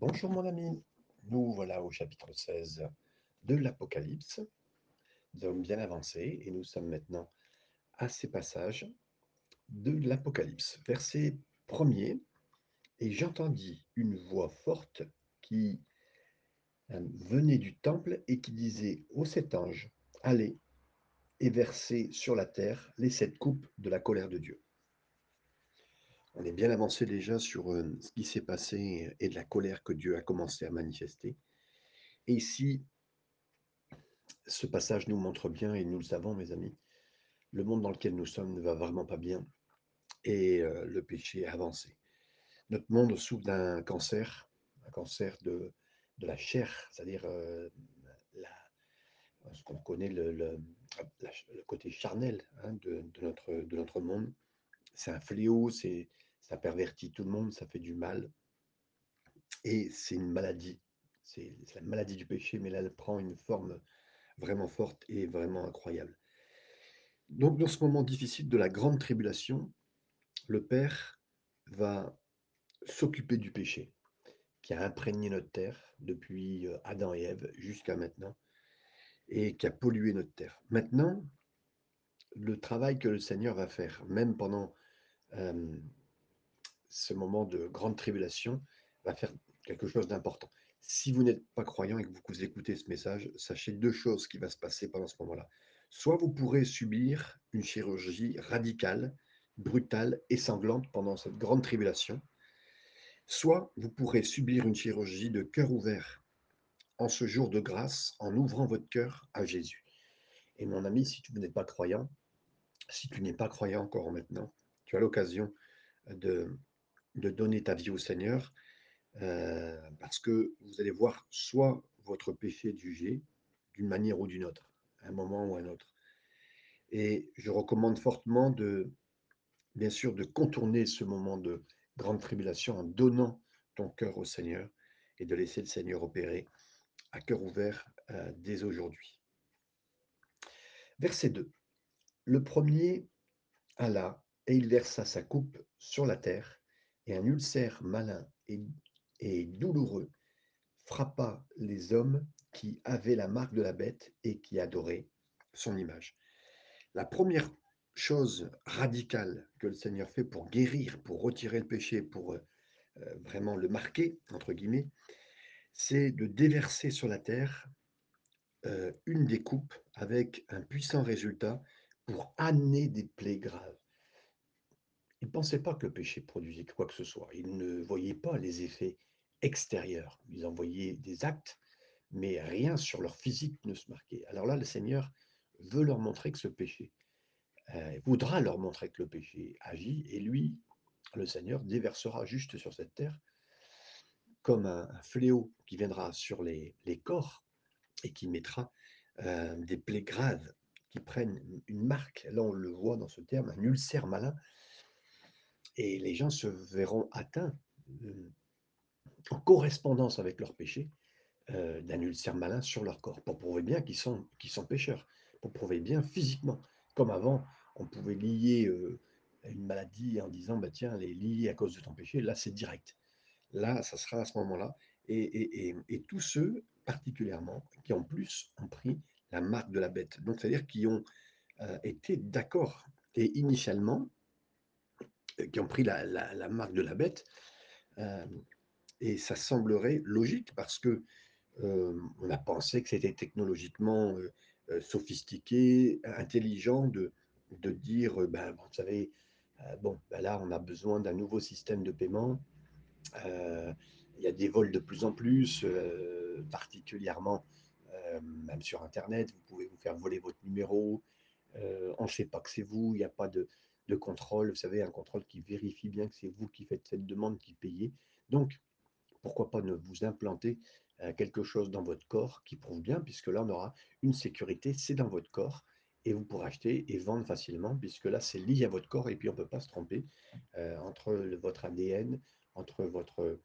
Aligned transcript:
Bonjour 0.00 0.30
mon 0.30 0.46
ami, 0.46 0.80
nous 1.24 1.52
voilà 1.54 1.82
au 1.82 1.90
chapitre 1.90 2.32
16 2.32 2.88
de 3.42 3.56
l'Apocalypse. 3.56 4.40
Nous 5.34 5.48
avons 5.48 5.58
bien 5.58 5.80
avancé 5.80 6.40
et 6.44 6.52
nous 6.52 6.62
sommes 6.62 6.86
maintenant 6.86 7.28
à 7.94 8.08
ces 8.08 8.28
passages 8.28 8.86
de 9.68 9.90
l'Apocalypse. 9.90 10.78
Verset 10.86 11.36
1er, 11.66 12.22
et 13.00 13.10
j'entendis 13.10 13.84
une 13.96 14.14
voix 14.14 14.48
forte 14.48 15.02
qui 15.42 15.82
euh, 16.92 17.00
venait 17.16 17.58
du 17.58 17.76
temple 17.76 18.22
et 18.28 18.40
qui 18.40 18.52
disait 18.52 19.04
aux 19.10 19.24
sept 19.24 19.52
anges, 19.56 19.90
allez 20.22 20.60
et 21.40 21.50
versez 21.50 22.12
sur 22.12 22.36
la 22.36 22.46
terre 22.46 22.92
les 22.98 23.10
sept 23.10 23.36
coupes 23.36 23.66
de 23.78 23.90
la 23.90 23.98
colère 23.98 24.28
de 24.28 24.38
Dieu. 24.38 24.62
On 26.40 26.44
est 26.44 26.52
bien 26.52 26.70
avancé 26.70 27.04
déjà 27.04 27.40
sur 27.40 27.64
ce 27.66 28.12
qui 28.12 28.22
s'est 28.22 28.42
passé 28.42 29.12
et 29.18 29.28
de 29.28 29.34
la 29.34 29.42
colère 29.42 29.82
que 29.82 29.92
Dieu 29.92 30.16
a 30.16 30.20
commencé 30.20 30.64
à 30.64 30.70
manifester. 30.70 31.36
Et 32.28 32.34
ici, 32.34 32.84
ce 34.46 34.68
passage 34.68 35.08
nous 35.08 35.16
montre 35.16 35.48
bien, 35.48 35.74
et 35.74 35.84
nous 35.84 35.98
le 35.98 36.04
savons, 36.04 36.36
mes 36.36 36.52
amis, 36.52 36.78
le 37.50 37.64
monde 37.64 37.82
dans 37.82 37.90
lequel 37.90 38.14
nous 38.14 38.24
sommes 38.24 38.54
ne 38.54 38.60
va 38.60 38.74
vraiment 38.74 39.04
pas 39.04 39.16
bien 39.16 39.44
et 40.22 40.60
le 40.60 41.02
péché 41.02 41.44
a 41.44 41.54
avancé. 41.54 41.96
Notre 42.70 42.86
monde 42.88 43.18
souffre 43.18 43.44
d'un 43.44 43.82
cancer, 43.82 44.48
un 44.86 44.90
cancer 44.92 45.36
de, 45.42 45.72
de 46.18 46.26
la 46.28 46.36
chair, 46.36 46.72
c'est-à-dire 46.92 47.22
ce 49.54 49.62
qu'on 49.64 49.78
connaît 49.78 50.08
le, 50.08 50.30
le, 50.30 50.60
côté 51.66 51.90
charnel 51.90 52.46
hein, 52.62 52.74
de, 52.74 53.00
de, 53.12 53.22
notre, 53.22 53.52
de 53.52 53.76
notre 53.76 54.00
monde. 54.00 54.32
C'est 54.94 55.10
un 55.10 55.20
fléau, 55.20 55.70
c'est, 55.70 56.08
ça 56.48 56.56
pervertit 56.56 57.10
tout 57.10 57.24
le 57.24 57.30
monde, 57.30 57.52
ça 57.52 57.66
fait 57.66 57.78
du 57.78 57.94
mal. 57.94 58.30
Et 59.64 59.90
c'est 59.90 60.14
une 60.14 60.30
maladie. 60.30 60.80
C'est 61.24 61.54
la 61.74 61.82
maladie 61.82 62.16
du 62.16 62.26
péché, 62.26 62.58
mais 62.58 62.70
là, 62.70 62.78
elle 62.78 62.94
prend 62.94 63.18
une 63.18 63.36
forme 63.36 63.78
vraiment 64.38 64.68
forte 64.68 65.04
et 65.08 65.26
vraiment 65.26 65.66
incroyable. 65.66 66.16
Donc, 67.28 67.58
dans 67.58 67.66
ce 67.66 67.84
moment 67.84 68.02
difficile 68.02 68.48
de 68.48 68.56
la 68.56 68.70
grande 68.70 68.98
tribulation, 68.98 69.70
le 70.46 70.64
Père 70.64 71.20
va 71.66 72.18
s'occuper 72.86 73.36
du 73.36 73.52
péché 73.52 73.92
qui 74.62 74.72
a 74.72 74.82
imprégné 74.82 75.28
notre 75.28 75.50
terre 75.50 75.78
depuis 75.98 76.66
euh, 76.66 76.78
Adam 76.84 77.12
et 77.12 77.22
Ève 77.22 77.50
jusqu'à 77.56 77.96
maintenant 77.96 78.36
et 79.28 79.56
qui 79.56 79.66
a 79.66 79.70
pollué 79.70 80.14
notre 80.14 80.32
terre. 80.34 80.58
Maintenant, 80.70 81.22
le 82.34 82.58
travail 82.58 82.98
que 82.98 83.08
le 83.08 83.18
Seigneur 83.18 83.54
va 83.54 83.68
faire, 83.68 84.04
même 84.06 84.36
pendant 84.36 84.74
euh, 85.34 85.78
ce 86.88 87.14
moment 87.14 87.44
de 87.44 87.66
grande 87.68 87.96
tribulation, 87.96 88.62
va 89.04 89.14
faire 89.14 89.32
quelque 89.64 89.86
chose 89.86 90.08
d'important. 90.08 90.50
Si 90.80 91.12
vous 91.12 91.22
n'êtes 91.22 91.44
pas 91.54 91.64
croyant 91.64 91.98
et 91.98 92.04
que 92.04 92.08
vous 92.28 92.44
écoutez 92.44 92.76
ce 92.76 92.88
message, 92.88 93.30
sachez 93.36 93.72
deux 93.72 93.92
choses 93.92 94.26
qui 94.26 94.38
vont 94.38 94.48
se 94.48 94.56
passer 94.56 94.90
pendant 94.90 95.06
ce 95.06 95.16
moment-là. 95.20 95.48
Soit 95.90 96.16
vous 96.16 96.30
pourrez 96.30 96.64
subir 96.64 97.38
une 97.52 97.62
chirurgie 97.62 98.36
radicale, 98.38 99.16
brutale 99.56 100.20
et 100.30 100.36
sanglante 100.36 100.90
pendant 100.92 101.16
cette 101.16 101.36
grande 101.36 101.62
tribulation, 101.62 102.22
soit 103.26 103.72
vous 103.76 103.90
pourrez 103.90 104.22
subir 104.22 104.66
une 104.66 104.74
chirurgie 104.74 105.30
de 105.30 105.42
cœur 105.42 105.70
ouvert 105.70 106.22
en 106.98 107.08
ce 107.08 107.26
jour 107.26 107.50
de 107.50 107.60
grâce 107.60 108.14
en 108.18 108.34
ouvrant 108.34 108.66
votre 108.66 108.88
cœur 108.88 109.28
à 109.34 109.44
Jésus. 109.44 109.84
Et 110.56 110.66
mon 110.66 110.84
ami, 110.84 111.04
si 111.06 111.22
tu 111.22 111.32
n'es 111.34 111.50
pas 111.50 111.64
croyant, 111.64 112.10
si 112.88 113.08
tu 113.08 113.20
n'es 113.22 113.34
pas 113.34 113.48
croyant 113.48 113.82
encore 113.82 114.10
maintenant, 114.10 114.52
tu 114.84 114.96
as 114.96 115.00
l'occasion 115.00 115.52
de, 116.08 116.58
de 117.18 117.30
donner 117.30 117.62
ta 117.62 117.74
vie 117.74 117.90
au 117.90 117.98
Seigneur 117.98 118.52
euh, 119.22 119.90
parce 120.00 120.18
que 120.18 120.54
vous 120.60 120.80
allez 120.80 120.90
voir 120.90 121.26
soit 121.30 121.82
votre 122.04 122.32
péché 122.32 122.76
jugé 122.76 123.22
d'une 123.74 123.88
manière 123.88 124.18
ou 124.18 124.26
d'une 124.26 124.44
autre, 124.44 124.70
à 125.02 125.08
un 125.08 125.12
moment 125.12 125.46
ou 125.46 125.56
à 125.56 125.60
un 125.60 125.66
autre. 125.66 125.86
Et 126.90 127.30
je 127.36 127.50
recommande 127.50 127.98
fortement 127.98 128.50
de, 128.50 128.90
bien 129.74 129.90
sûr, 129.90 130.14
de 130.14 130.24
contourner 130.24 130.86
ce 130.86 131.04
moment 131.04 131.36
de 131.36 131.64
grande 131.96 132.20
tribulation 132.20 132.78
en 132.78 132.84
donnant 132.84 133.42
ton 133.74 133.88
cœur 133.90 134.16
au 134.18 134.24
Seigneur 134.24 134.68
et 135.18 135.26
de 135.26 135.34
laisser 135.34 135.60
le 135.60 135.66
Seigneur 135.66 136.02
opérer 136.02 136.48
à 137.12 137.20
cœur 137.20 137.42
ouvert 137.42 137.86
euh, 138.10 138.32
dès 138.36 138.62
aujourd'hui. 138.62 139.20
Verset 140.98 141.30
2. 141.30 141.50
Le 142.24 142.42
premier 142.42 143.08
alla 143.76 144.22
et 144.46 144.54
il 144.54 144.68
versa 144.68 145.04
sa 145.04 145.22
coupe 145.22 145.58
sur 145.78 146.06
la 146.06 146.16
terre, 146.16 146.60
et 147.08 147.16
un 147.16 147.24
ulcère 147.24 147.82
malin 147.82 148.24
et, 148.48 149.46
douloureux 149.46 150.10
frappa 150.84 151.44
les 151.56 151.92
hommes 151.92 152.24
qui 152.52 152.80
avaient 152.84 153.16
la 153.16 153.28
marque 153.28 153.54
de 153.54 153.62
la 153.62 153.72
bête 153.72 154.14
et 154.24 154.40
qui 154.40 154.60
adoraient 154.60 155.08
son 155.52 155.76
image. 155.76 156.16
La 156.94 157.04
première 157.04 157.50
chose 157.94 158.50
radicale 158.64 159.48
que 159.58 159.66
le 159.66 159.74
Seigneur 159.74 160.08
fait 160.10 160.24
pour 160.24 160.48
guérir, 160.50 161.02
pour 161.02 161.20
retirer 161.20 161.58
le 161.58 161.66
péché, 161.66 162.00
pour 162.00 162.34
euh, 162.34 162.38
vraiment 163.24 163.56
le 163.56 163.68
marquer, 163.68 164.18
entre 164.30 164.52
guillemets, 164.52 164.88
c'est 165.72 166.10
de 166.10 166.26
déverser 166.26 166.90
sur 166.90 167.08
la 167.08 167.18
terre 167.18 167.68
euh, 168.66 168.92
une 169.06 169.26
découpe 169.26 169.74
avec 169.94 170.44
un 170.48 170.62
puissant 170.62 171.02
résultat 171.02 171.62
pour 172.06 172.34
amener 172.38 172.88
des 172.88 173.04
plaies 173.04 173.38
graves. 173.38 173.77
Ils 175.20 175.26
ne 175.26 175.32
pensaient 175.32 175.62
pas 175.62 175.74
que 175.74 175.86
le 175.86 175.92
péché 175.92 176.20
produisait 176.20 176.64
quoi 176.64 176.86
que 176.86 176.94
ce 176.94 177.04
soit. 177.04 177.28
Ils 177.34 177.56
ne 177.56 177.82
voyaient 177.82 178.14
pas 178.14 178.38
les 178.38 178.62
effets 178.62 178.96
extérieurs. 179.42 180.20
Ils 180.30 180.46
en 180.46 180.52
voyaient 180.52 180.94
des 180.94 181.24
actes, 181.24 181.58
mais 182.10 182.40
rien 182.40 182.76
sur 182.76 183.00
leur 183.00 183.16
physique 183.16 183.58
ne 183.64 183.74
se 183.74 183.90
marquait. 183.90 184.24
Alors 184.28 184.46
là, 184.46 184.56
le 184.56 184.64
Seigneur 184.64 185.10
veut 185.60 185.82
leur 185.82 185.98
montrer 185.98 186.30
que 186.30 186.38
ce 186.38 186.48
péché, 186.48 186.92
euh, 187.74 188.00
voudra 188.04 188.40
leur 188.40 188.58
montrer 188.58 188.90
que 188.90 189.02
le 189.02 189.08
péché 189.08 189.56
agit, 189.60 190.06
et 190.10 190.20
lui, 190.20 190.56
le 191.14 191.26
Seigneur, 191.26 191.60
déversera 191.64 192.24
juste 192.24 192.56
sur 192.56 192.72
cette 192.72 192.94
terre 192.94 193.18
comme 194.42 194.66
un, 194.66 194.88
fléau 195.02 195.52
qui 195.66 195.76
viendra 195.76 196.12
sur 196.12 196.42
les, 196.42 196.74
corps 197.04 197.44
et 198.02 198.12
qui 198.12 198.28
mettra 198.28 198.72
euh, 199.20 199.56
des 199.56 199.76
plaies 199.76 200.02
graves 200.02 200.54
qui 200.88 201.00
prennent 201.00 201.42
une 201.66 201.86
marque, 201.86 202.26
là 202.30 202.42
on 202.42 202.52
le 202.52 202.70
voit 202.70 202.96
dans 202.96 203.08
ce 203.08 203.20
terme, 203.20 203.50
un 203.50 203.60
ulcère 203.60 204.06
malin, 204.06 204.34
et 205.78 205.98
les 205.98 206.14
gens 206.14 206.28
se 206.28 206.46
verront 206.46 207.08
atteints 207.12 207.56
euh, 208.04 208.30
en 209.30 209.40
correspondance 209.40 210.18
avec 210.18 210.38
leur 210.40 210.54
péché 210.54 210.90
euh, 211.50 211.80
d'un 211.80 212.00
ulcère 212.02 212.34
malin 212.34 212.60
sur 212.60 212.84
leur 212.84 213.00
corps, 213.00 213.22
pour 213.22 213.38
prouver 213.38 213.62
bien 213.62 213.80
qu'ils 213.80 213.96
sont, 213.96 214.26
sont 214.48 214.66
pécheurs, 214.66 215.06
pour 215.40 215.52
prouver 215.52 215.80
bien 215.80 216.02
physiquement, 216.02 216.60
comme 216.94 217.10
avant 217.10 217.46
on 217.76 217.86
pouvait 217.86 218.16
lier 218.16 218.70
une 219.44 219.64
maladie 219.64 220.20
en 220.20 220.28
disant, 220.28 220.58
bah, 220.58 220.70
tiens, 220.70 220.94
elle 220.96 221.04
est 221.04 221.14
liée 221.14 221.48
à 221.48 221.54
cause 221.54 221.76
de 221.76 221.80
ton 221.80 221.94
péché, 221.94 222.20
là 222.20 222.34
c'est 222.34 222.50
direct. 222.50 222.96
Là, 223.52 223.82
ça 223.82 223.96
sera 223.96 224.20
à 224.20 224.24
ce 224.24 224.36
moment-là. 224.38 224.76
Et, 225.08 225.74
tous 226.06 226.20
ceux, 226.20 226.64
particulièrement, 226.84 227.64
qui 227.84 227.92
en 227.92 228.02
plus 228.02 228.52
ont 228.62 228.68
pris 228.68 229.00
la 229.32 229.40
marque 229.40 229.70
de 229.70 229.80
la 229.80 229.88
bête. 229.88 230.20
Donc, 230.22 230.40
c'est-à-dire 230.40 230.66
qui 230.66 230.86
ont 230.86 231.02
euh, 231.60 231.78
été 231.82 232.16
d'accord 232.16 232.84
et 233.14 233.38
initialement, 233.38 234.02
euh, 234.02 234.06
qui 235.52 235.60
ont 235.60 235.68
pris 235.68 235.84
la, 235.84 236.48
marque 236.48 236.74
de 236.74 236.82
la 236.82 236.94
bête. 236.94 237.24
Euh, 237.98 238.26
et 239.00 239.16
ça 239.18 239.36
semblerait 239.36 240.00
logique 240.04 240.54
parce 240.54 240.78
que 240.78 241.04
on 241.60 242.30
a 242.30 242.38
pensé 242.38 242.84
que 242.84 242.88
c'était 242.88 243.14
technologiquement 243.14 244.16
sophistiqué, 244.80 246.00
intelligent 246.04 246.86
de, 246.86 247.12
dire, 247.70 248.14
ben, 248.28 248.52
vous 248.52 248.72
savez, 248.72 249.10
bon, 249.82 250.00
ben 250.08 250.20
là, 250.20 250.40
on 250.40 250.52
a 250.52 250.60
besoin 250.60 251.00
d'un 251.00 251.14
nouveau 251.14 251.40
système 251.40 251.82
de 251.82 251.90
paiement 251.90 252.40
euh, 253.24 253.72
il 254.16 254.24
y 254.24 254.26
a 254.26 254.32
des 254.32 254.48
vols 254.48 254.72
de 254.72 254.78
plus 254.78 255.04
en 255.04 255.12
plus, 255.12 255.64
euh, 255.64 256.42
particulièrement 256.50 257.44
euh, 257.94 258.20
même 258.20 258.62
sur 258.62 258.82
Internet. 258.82 259.30
Vous 259.32 259.40
pouvez 259.46 259.66
vous 259.66 259.76
faire 259.76 259.96
voler 259.96 260.18
votre 260.18 260.38
numéro. 260.42 261.02
on 261.98 262.04
ne 262.04 262.08
sait 262.08 262.24
pas 262.24 262.40
que 262.40 262.50
c'est 262.50 262.62
vous. 262.62 262.94
Il 262.94 262.98
n'y 262.98 263.04
a 263.04 263.08
pas 263.08 263.28
de, 263.28 263.48
de 263.88 263.96
contrôle. 263.96 264.50
Vous 264.50 264.56
savez, 264.56 264.82
un 264.82 264.90
contrôle 264.90 265.24
qui 265.26 265.40
vérifie 265.40 265.88
bien 265.88 266.08
que 266.08 266.14
c'est 266.14 266.28
vous 266.28 266.48
qui 266.48 266.64
faites 266.64 266.86
cette 266.86 267.06
demande, 267.06 267.38
qui 267.38 267.54
payez. 267.54 267.92
Donc, 268.28 268.60
pourquoi 269.20 269.50
pas 269.50 269.62
ne 269.62 269.74
vous 269.74 270.04
implanter 270.04 270.58
quelque 271.16 271.42
chose 271.42 271.70
dans 271.70 271.82
votre 271.82 272.06
corps 272.08 272.42
qui 272.44 272.56
prouve 272.56 272.82
bien, 272.82 273.00
puisque 273.00 273.28
là, 273.28 273.42
on 273.42 273.48
aura 273.48 273.74
une 274.02 274.12
sécurité, 274.12 274.74
c'est 274.74 274.94
dans 274.94 275.08
votre 275.08 275.30
corps, 275.30 275.64
et 276.04 276.12
vous 276.12 276.24
pourrez 276.24 276.46
acheter 276.46 276.92
et 276.92 276.98
vendre 276.98 277.26
facilement, 277.26 277.76
puisque 277.76 278.06
là, 278.06 278.20
c'est 278.20 278.38
lié 278.38 278.64
à 278.64 278.68
votre 278.68 278.88
corps, 278.88 279.08
et 279.08 279.16
puis 279.16 279.28
on 279.28 279.32
ne 279.32 279.36
peut 279.36 279.46
pas 279.46 279.60
se 279.60 279.68
tromper 279.68 280.06
entre 280.80 281.14
votre 281.40 281.64
ADN, 281.64 282.20
entre 282.54 282.84
votre, 282.84 283.40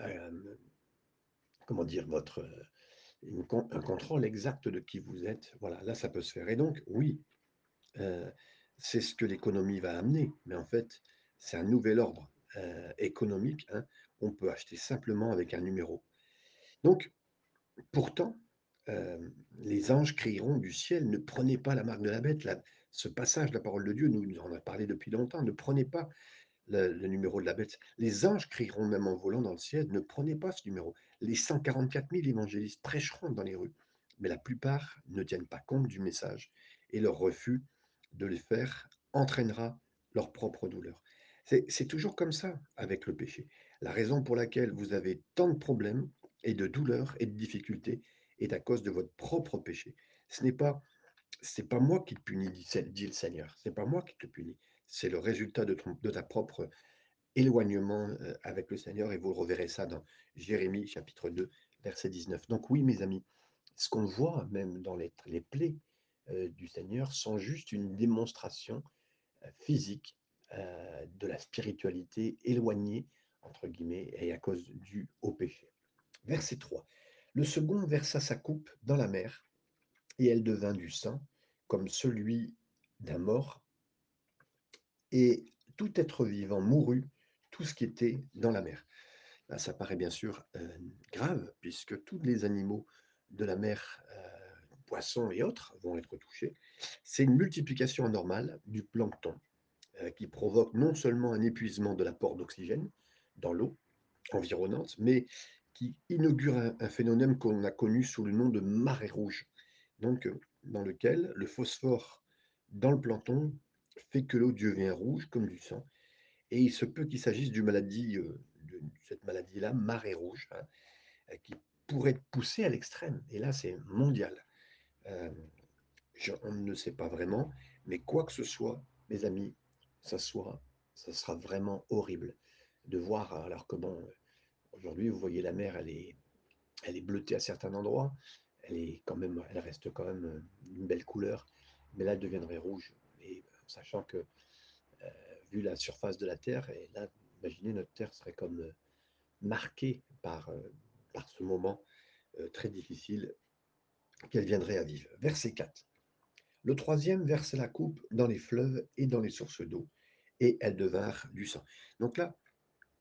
euh, 0.00 0.56
comment 1.66 1.84
dire, 1.84 2.06
votre, 2.06 2.44
un 3.22 3.80
contrôle 3.80 4.24
exact 4.24 4.68
de 4.68 4.80
qui 4.80 4.98
vous 4.98 5.26
êtes. 5.26 5.54
Voilà, 5.60 5.82
là, 5.82 5.94
ça 5.94 6.08
peut 6.08 6.22
se 6.22 6.32
faire. 6.32 6.48
Et 6.48 6.56
donc, 6.56 6.82
oui, 6.86 7.20
euh, 7.98 8.30
c'est 8.78 9.00
ce 9.00 9.14
que 9.14 9.26
l'économie 9.26 9.80
va 9.80 9.98
amener, 9.98 10.32
mais 10.46 10.54
en 10.54 10.64
fait, 10.66 11.02
c'est 11.38 11.56
un 11.56 11.64
nouvel 11.64 12.00
ordre. 12.00 12.30
heu, 12.56 12.92
économique, 12.98 13.66
hein, 13.72 13.84
on 14.20 14.30
peut 14.32 14.50
acheter 14.50 14.76
simplement 14.76 15.32
avec 15.32 15.54
un 15.54 15.60
numéro. 15.60 16.02
Donc 16.82 17.12
pourtant, 17.92 18.38
hem, 18.86 19.32
les 19.58 19.90
anges 19.90 20.16
crieront 20.16 20.56
du 20.56 20.72
ciel: 20.72 21.08
«Ne 21.10 21.18
prenez 21.18 21.58
pas 21.58 21.74
la 21.74 21.84
marque 21.84 22.02
de 22.02 22.10
la 22.10 22.20
bête». 22.20 22.48
Ce 22.90 23.08
passage 23.08 23.50
de 23.50 23.54
la 23.54 23.60
parole 23.60 23.84
de 23.84 23.92
Dieu 23.92 24.08
nous 24.08 24.24
nous 24.24 24.38
en 24.38 24.52
a 24.52 24.60
parlé 24.60 24.86
depuis 24.86 25.10
longtemps. 25.10 25.42
Ne 25.42 25.52
prenez 25.52 25.84
pas 25.84 26.08
le 26.68 27.06
numéro 27.06 27.40
de 27.40 27.46
la 27.46 27.54
bête. 27.54 27.78
Les 27.98 28.26
anges 28.26 28.48
crieront 28.48 28.86
même 28.86 29.06
en 29.06 29.14
volant 29.14 29.42
dans 29.42 29.52
le 29.52 29.58
ciel: 29.58 29.88
«Ne 29.90 30.00
prenez 30.00 30.36
pas 30.36 30.52
ce 30.52 30.66
numéro». 30.68 30.94
Les 31.20 31.34
144 31.34 32.10
000 32.10 32.26
évangélistes 32.26 32.80
prêcheront 32.82 33.30
dans 33.30 33.42
les 33.42 33.56
rues, 33.56 33.74
mais 34.20 34.28
la 34.28 34.38
plupart 34.38 35.00
ne 35.08 35.22
tiennent 35.22 35.46
pas 35.46 35.60
compte 35.60 35.86
du 35.86 36.00
message 36.00 36.50
et 36.90 37.00
leur 37.00 37.18
refus 37.18 37.62
de 38.12 38.26
le 38.26 38.36
faire 38.36 38.88
entraînera 39.12 39.78
leur 40.14 40.32
propre 40.32 40.68
douleur. 40.68 41.00
C'est 41.68 41.86
toujours 41.86 42.14
comme 42.14 42.32
ça 42.32 42.60
avec 42.76 43.06
le 43.06 43.16
péché. 43.16 43.48
La 43.80 43.90
raison 43.90 44.22
pour 44.22 44.36
laquelle 44.36 44.70
vous 44.70 44.92
avez 44.92 45.22
tant 45.34 45.48
de 45.48 45.56
problèmes 45.56 46.10
et 46.44 46.54
de 46.54 46.66
douleurs 46.66 47.14
et 47.20 47.26
de 47.26 47.34
difficultés 47.34 48.02
est 48.38 48.52
à 48.52 48.60
cause 48.60 48.82
de 48.82 48.90
votre 48.90 49.12
propre 49.14 49.56
péché. 49.58 49.94
Ce 50.28 50.44
n'est 50.44 50.52
pas 50.52 50.82
c'est 51.40 51.68
pas 51.68 51.78
moi 51.78 52.02
qui 52.04 52.14
te 52.14 52.20
punis, 52.20 52.50
dit, 52.90 53.06
le 53.06 53.12
Seigneur. 53.12 53.54
C'est 53.62 53.74
pas 53.74 53.84
moi 53.84 54.02
qui 54.02 54.16
te 54.16 54.26
punis. 54.26 54.56
C'est 54.86 55.08
le 55.08 55.18
résultat 55.18 55.64
de, 55.64 55.74
ta 55.74 56.22
propre 56.22 56.68
éloignement 57.34 58.08
euh, 58.08 58.34
avec 58.42 58.70
le 58.70 58.76
Seigneur 58.76 59.12
et 59.12 59.18
vous 59.18 59.32
reverrez 59.32 59.68
ça 59.68 59.86
dans 59.86 60.04
Jérémie 60.34 60.86
chapitre 60.86 61.30
2, 61.30 61.48
verset 61.84 62.08
19. 62.08 62.48
Donc 62.48 62.70
oui, 62.70 62.82
mes 62.82 63.02
amis, 63.02 63.22
ce 63.76 63.88
qu'on 63.88 64.04
voit 64.04 64.48
même 64.50 64.82
dans 64.82 64.96
les, 64.96 65.12
les 65.26 65.42
plaies 65.42 65.76
du 66.30 66.68
Seigneur 66.68 67.12
sont 67.12 67.38
juste 67.38 67.72
une 67.72 67.96
démonstration 67.96 68.82
euh, 69.44 69.50
physique 69.60 70.16
euh, 70.54 71.06
de 71.16 71.26
la 71.26 71.38
spiritualité 71.38 72.38
éloignée, 72.42 73.06
entre 73.42 73.68
guillemets, 73.68 74.10
et 74.14 74.32
à 74.32 74.38
cause 74.38 74.64
du 74.70 75.08
haut 75.22 75.34
péché. 75.34 75.70
Verset 76.24 76.56
3. 76.56 76.86
Le 77.34 77.44
second 77.44 77.86
versa 77.86 78.18
sa 78.20 78.34
coupe 78.34 78.70
dans 78.82 78.96
la 78.96 79.06
mer, 79.06 79.44
et 80.18 80.26
elle 80.26 80.42
devint 80.42 80.72
du 80.72 80.90
sang, 80.90 81.22
comme 81.66 81.88
celui 81.88 82.54
d'un 83.00 83.18
mort, 83.18 83.62
et 85.12 85.52
tout 85.76 85.92
être 86.00 86.24
vivant 86.24 86.60
mourut, 86.60 87.08
tout 87.50 87.64
ce 87.64 87.74
qui 87.74 87.84
était 87.84 88.18
dans 88.34 88.50
la 88.50 88.62
mer. 88.62 88.84
Là, 89.48 89.58
ça 89.58 89.72
paraît 89.72 89.96
bien 89.96 90.10
sûr 90.10 90.44
euh, 90.56 90.78
grave, 91.12 91.52
puisque 91.60 92.02
tous 92.04 92.20
les 92.22 92.44
animaux 92.44 92.86
de 93.30 93.44
la 93.44 93.56
mer, 93.56 94.02
euh, 94.10 94.37
poissons 94.88 95.30
et 95.30 95.42
autres, 95.42 95.76
vont 95.82 95.98
être 95.98 96.16
touchés. 96.16 96.54
C'est 97.04 97.24
une 97.24 97.36
multiplication 97.36 98.04
anormale 98.04 98.60
du 98.66 98.82
plancton 98.82 99.34
euh, 100.00 100.10
qui 100.10 100.26
provoque 100.26 100.74
non 100.74 100.94
seulement 100.94 101.32
un 101.32 101.42
épuisement 101.42 101.94
de 101.94 102.04
l'apport 102.04 102.36
d'oxygène 102.36 102.88
dans 103.36 103.52
l'eau 103.52 103.76
environnante, 104.32 104.96
mais 104.98 105.26
qui 105.74 105.94
inaugure 106.08 106.56
un, 106.56 106.88
phénomène 106.88 107.38
qu'on 107.38 107.62
a 107.62 107.70
connu 107.70 108.02
sous 108.02 108.24
le 108.24 108.32
nom 108.32 108.48
de 108.48 108.60
marée 108.60 109.10
rouge, 109.10 109.46
donc 110.00 110.28
dans 110.64 110.82
lequel 110.82 111.32
le 111.36 111.46
phosphore 111.46 112.24
dans 112.70 112.90
le 112.90 113.00
plancton 113.00 113.54
fait 114.10 114.24
que 114.24 114.36
l'eau 114.36 114.52
devient 114.52 114.90
rouge 114.90 115.26
comme 115.26 115.48
du 115.48 115.58
sang. 115.58 115.86
Et 116.50 116.60
il 116.62 116.72
se 116.72 116.84
peut 116.84 117.04
qu'il 117.04 117.20
s'agisse 117.20 117.50
d'une 117.50 117.66
maladie, 117.66 118.16
euh, 118.16 118.40
de 118.62 118.80
cette 119.02 119.22
maladie-là, 119.24 119.72
marée 119.72 120.14
rouge, 120.14 120.48
hein, 120.50 120.66
euh, 121.32 121.36
qui 121.42 121.54
pourrait 121.86 122.12
être 122.12 122.24
poussée 122.30 122.64
à 122.64 122.68
l'extrême. 122.68 123.22
Et 123.30 123.38
là, 123.38 123.52
c'est 123.52 123.76
mondial. 123.86 124.46
Euh, 125.08 125.30
je, 126.14 126.32
on 126.42 126.52
ne 126.52 126.74
sait 126.74 126.92
pas 126.92 127.08
vraiment, 127.08 127.50
mais 127.86 128.00
quoi 128.00 128.24
que 128.24 128.32
ce 128.32 128.44
soit, 128.44 128.82
mes 129.08 129.24
amis, 129.24 129.54
ça, 130.02 130.18
ça 130.18 131.12
sera 131.12 131.36
vraiment 131.36 131.84
horrible 131.90 132.36
de 132.86 132.98
voir, 132.98 133.32
alors 133.34 133.66
que 133.66 133.76
bon, 133.76 134.08
aujourd'hui, 134.72 135.08
vous 135.08 135.18
voyez 135.18 135.42
la 135.42 135.52
mer, 135.52 135.76
elle 135.76 135.88
est, 135.88 136.16
elle 136.82 136.96
est 136.96 137.02
bleutée 137.02 137.34
à 137.34 137.40
certains 137.40 137.74
endroits, 137.74 138.14
elle 138.62 138.76
est 138.76 139.02
quand 139.04 139.16
même, 139.16 139.44
elle 139.50 139.58
reste 139.58 139.92
quand 139.92 140.04
même 140.04 140.44
une 140.66 140.86
belle 140.86 141.04
couleur, 141.04 141.46
mais 141.94 142.04
là, 142.04 142.12
elle 142.14 142.20
deviendrait 142.20 142.58
rouge. 142.58 142.92
Et 143.20 143.44
sachant 143.66 144.02
que 144.02 144.26
vu 145.50 145.62
la 145.62 145.76
surface 145.76 146.18
de 146.18 146.26
la 146.26 146.36
Terre. 146.36 146.68
Et 146.70 146.90
là, 146.94 147.08
imaginez, 147.40 147.72
notre 147.72 147.92
Terre 147.92 148.12
serait 148.14 148.32
comme 148.32 148.60
euh, 148.60 148.72
marquée 149.40 150.02
par, 150.22 150.48
euh, 150.50 150.72
par 151.12 151.28
ce 151.28 151.42
moment 151.42 151.82
euh, 152.38 152.48
très 152.50 152.68
difficile 152.68 153.34
qu'elle 154.30 154.44
viendrait 154.44 154.78
à 154.78 154.84
vivre. 154.84 155.08
Verset 155.20 155.52
4. 155.52 155.86
Le 156.64 156.76
troisième 156.76 157.24
verse 157.24 157.54
la 157.54 157.68
coupe 157.68 158.00
dans 158.10 158.26
les 158.26 158.38
fleuves 158.38 158.86
et 158.96 159.06
dans 159.06 159.20
les 159.20 159.30
sources 159.30 159.62
d'eau, 159.62 159.88
et 160.40 160.58
elles 160.60 160.76
devinrent 160.76 161.28
du 161.32 161.46
sang. 161.46 161.64
Donc 162.00 162.18
là, 162.18 162.36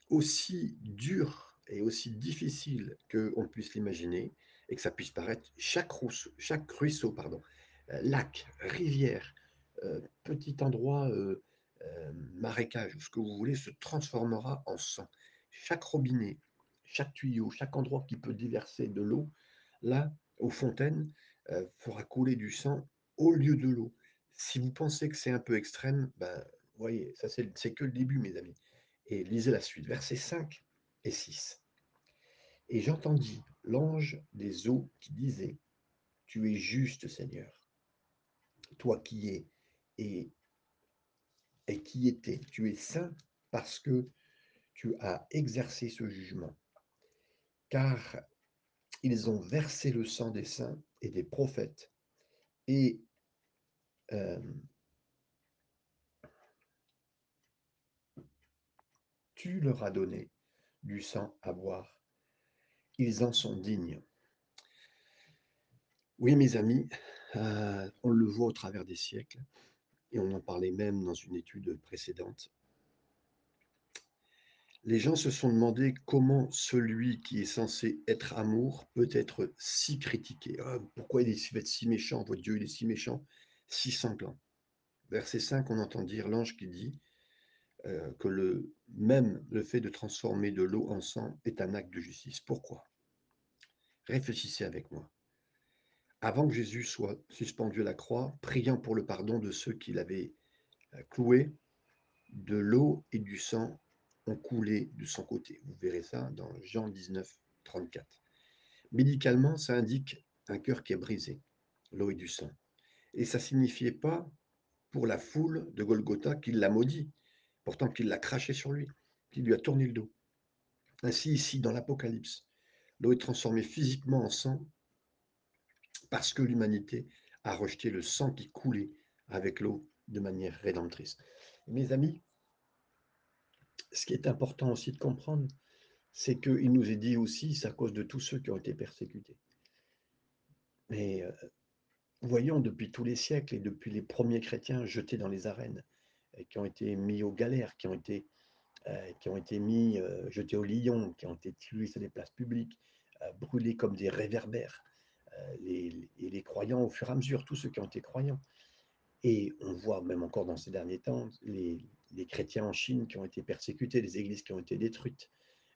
aussi 0.09 0.77
dur 0.81 1.59
et 1.67 1.81
aussi 1.81 2.11
difficile 2.11 2.97
qu'on 3.11 3.47
puisse 3.47 3.73
l'imaginer, 3.73 4.33
et 4.69 4.75
que 4.75 4.81
ça 4.81 4.91
puisse 4.91 5.11
paraître, 5.11 5.51
chaque, 5.57 5.91
rousse, 5.91 6.29
chaque 6.37 6.69
ruisseau, 6.71 7.11
pardon, 7.11 7.41
lac, 8.01 8.45
rivière, 8.59 9.33
euh, 9.83 10.01
petit 10.23 10.57
endroit 10.61 11.09
euh, 11.09 11.43
euh, 11.81 12.11
marécage 12.35 12.97
ce 12.99 13.09
que 13.09 13.19
vous 13.19 13.37
voulez 13.37 13.55
se 13.55 13.69
transformera 13.79 14.63
en 14.65 14.77
sang. 14.77 15.07
Chaque 15.51 15.83
robinet, 15.83 16.39
chaque 16.83 17.13
tuyau, 17.13 17.51
chaque 17.51 17.75
endroit 17.75 18.05
qui 18.07 18.17
peut 18.17 18.33
déverser 18.33 18.87
de 18.87 19.01
l'eau, 19.01 19.29
là, 19.81 20.11
aux 20.38 20.50
fontaines, 20.50 21.12
fera 21.80 22.04
couler 22.04 22.36
du 22.36 22.51
sang 22.51 22.88
au 23.18 23.34
lieu 23.34 23.56
de 23.56 23.68
l'eau. 23.68 23.94
Si 24.34 24.60
vous 24.60 24.72
pensez 24.72 25.10
que 25.10 25.16
c'est 25.16 25.31
un 25.31 25.39
peu 25.39 25.56
extrême, 25.57 26.12
ben, 26.18 26.45
voyez, 26.75 27.13
ça 27.16 27.28
c'est 27.30 27.74
que 27.74 27.86
le 27.86 27.92
début, 27.92 28.19
mes 28.19 28.38
amis. 28.38 28.62
Et 29.07 29.24
lisez 29.24 29.51
la 29.51 29.62
suite, 29.62 29.86
versets 29.86 30.16
5 30.16 30.63
et 31.04 31.12
6. 31.12 31.62
Et 32.69 32.81
j'entendis 32.81 33.42
l'ange 33.63 34.22
des 34.34 34.68
eaux 34.68 34.89
qui 35.00 35.13
disait, 35.13 35.57
Tu 36.25 36.51
es 36.51 36.57
juste, 36.57 37.07
Seigneur, 37.07 37.51
toi 38.78 39.00
qui 39.00 39.30
es 39.30 39.48
et 39.98 40.31
et 41.68 41.84
qui 41.84 42.07
était. 42.07 42.39
Tu 42.51 42.69
es 42.69 42.75
saint 42.75 43.13
parce 43.51 43.80
que 43.80 44.10
tu 44.74 44.95
as 45.00 45.28
exercé 45.31 45.89
ce 45.89 46.07
jugement. 46.07 46.56
Car 47.69 48.18
ils 49.03 49.29
ont 49.29 49.39
versé 49.39 49.91
le 49.91 50.05
sang 50.05 50.31
des 50.31 50.45
saints 50.45 50.81
et 51.01 51.09
des 51.09 51.23
prophètes 51.23 51.91
et 52.67 53.01
euh, 54.11 54.41
tu 59.35 59.59
leur 59.59 59.83
as 59.83 59.91
donné 59.91 60.29
du 60.83 61.01
sang 61.01 61.38
à 61.41 61.53
boire. 61.53 62.01
Ils 62.97 63.23
en 63.23 63.33
sont 63.33 63.55
dignes. 63.55 64.01
Oui, 66.19 66.36
mes 66.36 66.55
amis, 66.55 66.89
euh, 67.36 67.91
on 68.01 68.10
le 68.10 68.25
voit 68.25 68.48
au 68.48 68.51
travers 68.51 68.86
des 68.86 68.95
siècles, 68.95 69.39
et 70.12 70.19
on 70.19 70.33
en 70.33 70.41
parlait 70.41 70.72
même 70.72 71.03
dans 71.03 71.13
une 71.13 71.36
étude 71.36 71.79
précédente. 71.81 72.51
Les 74.88 75.00
gens 75.00 75.17
se 75.17 75.32
sont 75.32 75.51
demandé 75.51 75.94
comment 76.06 76.50
celui 76.50 77.20
qui 77.20 77.41
est 77.41 77.46
censé 77.46 78.01
être 78.08 78.38
amour 78.38 78.89
peut 78.94 79.10
être 79.12 79.53
si 79.58 80.00
critiqué. 80.00 80.56
Ah, 80.63 80.79
pourquoi 80.96 81.24
il 81.24 81.27
est 81.27 81.65
si 81.65 81.89
méchant? 81.89 82.24
Votre 82.24 82.41
Dieu, 82.41 82.62
est 82.62 82.67
si 82.67 82.86
méchant, 82.86 83.25
si 83.67 83.91
sanglant. 83.91 84.39
Verset 85.10 85.41
5, 85.41 85.70
on 85.72 85.79
entend 85.79 86.03
dire 86.03 86.29
l'ange 86.29 86.56
qui 86.56 86.70
dit 86.70 87.01
euh, 87.84 88.13
que 88.13 88.29
le, 88.29 88.74
même 88.88 89.46
le 89.51 89.62
fait 89.62 89.82
de 89.82 89.89
transformer 89.89 90.51
de 90.51 90.63
l'eau 90.63 90.89
en 90.89 91.01
sang 91.01 91.38
est 91.44 91.60
un 91.60 91.74
acte 91.74 91.94
de 91.94 92.00
justice. 92.00 92.39
Pourquoi? 92.39 92.86
Réfléchissez 94.06 94.63
avec 94.63 94.89
moi. 94.89 95.12
Avant 96.22 96.48
que 96.48 96.53
Jésus 96.53 96.86
soit 96.86 97.22
suspendu 97.29 97.82
à 97.82 97.84
la 97.84 97.94
croix, 97.94 98.38
priant 98.41 98.77
pour 98.77 98.96
le 98.96 99.06
pardon 99.06 99.38
de 99.38 99.51
ceux 99.51 99.74
qui 99.74 99.91
l'avaient 99.91 100.34
euh, 100.94 101.03
cloué, 101.10 101.53
de 102.29 102.56
l'eau 102.56 103.06
et 103.12 103.20
du 103.20 103.38
sang 103.38 103.82
ont 104.27 104.36
coulé 104.36 104.91
de 104.96 105.05
son 105.05 105.24
côté. 105.24 105.62
Vous 105.65 105.75
verrez 105.75 106.03
ça 106.03 106.29
dans 106.31 106.51
Jean 106.63 106.89
19, 106.89 107.27
34. 107.63 108.05
Médicalement, 108.91 109.57
ça 109.57 109.75
indique 109.75 110.17
un 110.48 110.60
cœur 110.60 110.84
qui 110.84 110.93
est 110.93 110.98
brisé, 110.98 111.41
l'eau 111.91 112.12
et 112.12 112.15
du 112.15 112.27
sang. 112.27 112.51
Et 113.13 113.25
ça 113.25 113.39
signifiait 113.39 113.91
pas 113.91 114.29
pour 114.91 115.07
la 115.07 115.17
foule 115.17 115.72
de 115.74 115.84
Golgotha 115.84 116.36
qu'il 116.36 116.60
l'a 116.60 116.69
maudit, 116.69 117.12
pourtant 117.63 117.89
qu'il 117.89 118.07
l'a 118.07 118.17
craché 118.17 118.53
sur 118.53 118.72
lui, 118.72 118.88
qu'il 119.31 119.43
lui 119.43 119.53
a 119.53 119.57
tourné 119.57 119.86
le 119.86 119.93
dos. 119.93 120.12
Ainsi, 121.03 121.31
ici, 121.34 121.60
dans 121.60 121.72
l'Apocalypse, 121.72 122.46
l'eau 123.00 123.12
est 123.12 123.22
transformée 123.22 123.63
physiquement 123.63 124.24
en 124.24 124.29
sang 124.29 124.65
parce 126.10 126.34
que 126.34 126.41
l'humanité 126.41 127.07
a 127.43 127.55
rejeté 127.55 127.89
le 127.89 128.01
sang 128.01 128.31
qui 128.31 128.50
coulait 128.50 128.91
avec 129.29 129.60
l'eau 129.60 129.88
de 130.07 130.19
manière 130.19 130.57
rédemptrice. 130.62 131.17
Mes 131.67 131.91
amis, 131.91 132.22
ce 133.91 134.05
qui 134.05 134.13
est 134.13 134.27
important 134.27 134.72
aussi 134.72 134.91
de 134.91 134.98
comprendre, 134.98 135.48
c'est 136.12 136.39
qu'il 136.39 136.72
nous 136.72 136.89
est 136.89 136.96
dit 136.96 137.17
aussi, 137.17 137.55
c'est 137.55 137.67
à 137.67 137.72
cause 137.72 137.93
de 137.93 138.03
tous 138.03 138.19
ceux 138.19 138.39
qui 138.39 138.50
ont 138.50 138.57
été 138.57 138.74
persécutés. 138.74 139.38
Mais 140.89 141.22
euh, 141.22 141.31
voyons, 142.22 142.60
depuis 142.60 142.91
tous 142.91 143.03
les 143.03 143.15
siècles 143.15 143.55
et 143.55 143.60
depuis 143.60 143.91
les 143.91 144.01
premiers 144.01 144.41
chrétiens 144.41 144.86
jetés 144.86 145.17
dans 145.17 145.27
les 145.27 145.48
arènes, 145.48 145.84
qui 146.50 146.60
ont 146.60 146.65
été 146.65 146.96
mis 146.96 147.24
aux 147.24 147.31
galères, 147.31 147.75
qui 147.77 147.88
ont 147.88 147.93
été 147.93 148.27
heu, 148.88 149.13
qui 149.19 149.29
ont 149.29 149.38
été 149.38 149.60
mis, 149.60 149.98
heu, 149.98 150.27
jetés 150.29 150.55
au 150.55 150.63
lion, 150.63 151.13
qui 151.13 151.25
ont 151.25 151.36
été 151.36 151.53
tués 151.53 151.88
sur 151.88 152.00
des 152.00 152.10
places 152.10 152.31
publiques, 152.31 152.79
brûlés 153.39 153.75
comme 153.75 153.96
des 153.96 154.10
réverbères, 154.10 154.84
et 155.65 156.10
les 156.17 156.43
croyants 156.43 156.84
au 156.84 156.89
fur 156.89 157.10
et 157.10 157.12
à 157.12 157.15
mesure, 157.15 157.46
tous 157.46 157.55
ceux 157.55 157.69
qui 157.69 157.79
ont 157.79 157.86
été 157.86 158.01
croyants 158.01 158.39
et 159.24 159.51
on 159.62 159.74
voit 159.74 160.01
même 160.01 160.24
encore 160.24 160.46
dans 160.46 160.57
ces 160.57 160.72
derniers 160.72 161.00
temps 161.00 161.29
les 161.41 161.86
les 162.11 162.25
chrétiens 162.25 162.65
en 162.65 162.73
Chine 162.73 163.07
qui 163.07 163.17
ont 163.17 163.25
été 163.25 163.43
persécutés, 163.43 164.01
les 164.01 164.17
églises 164.17 164.41
qui 164.43 164.53
ont 164.53 164.59
été 164.59 164.77
détruites, 164.77 165.29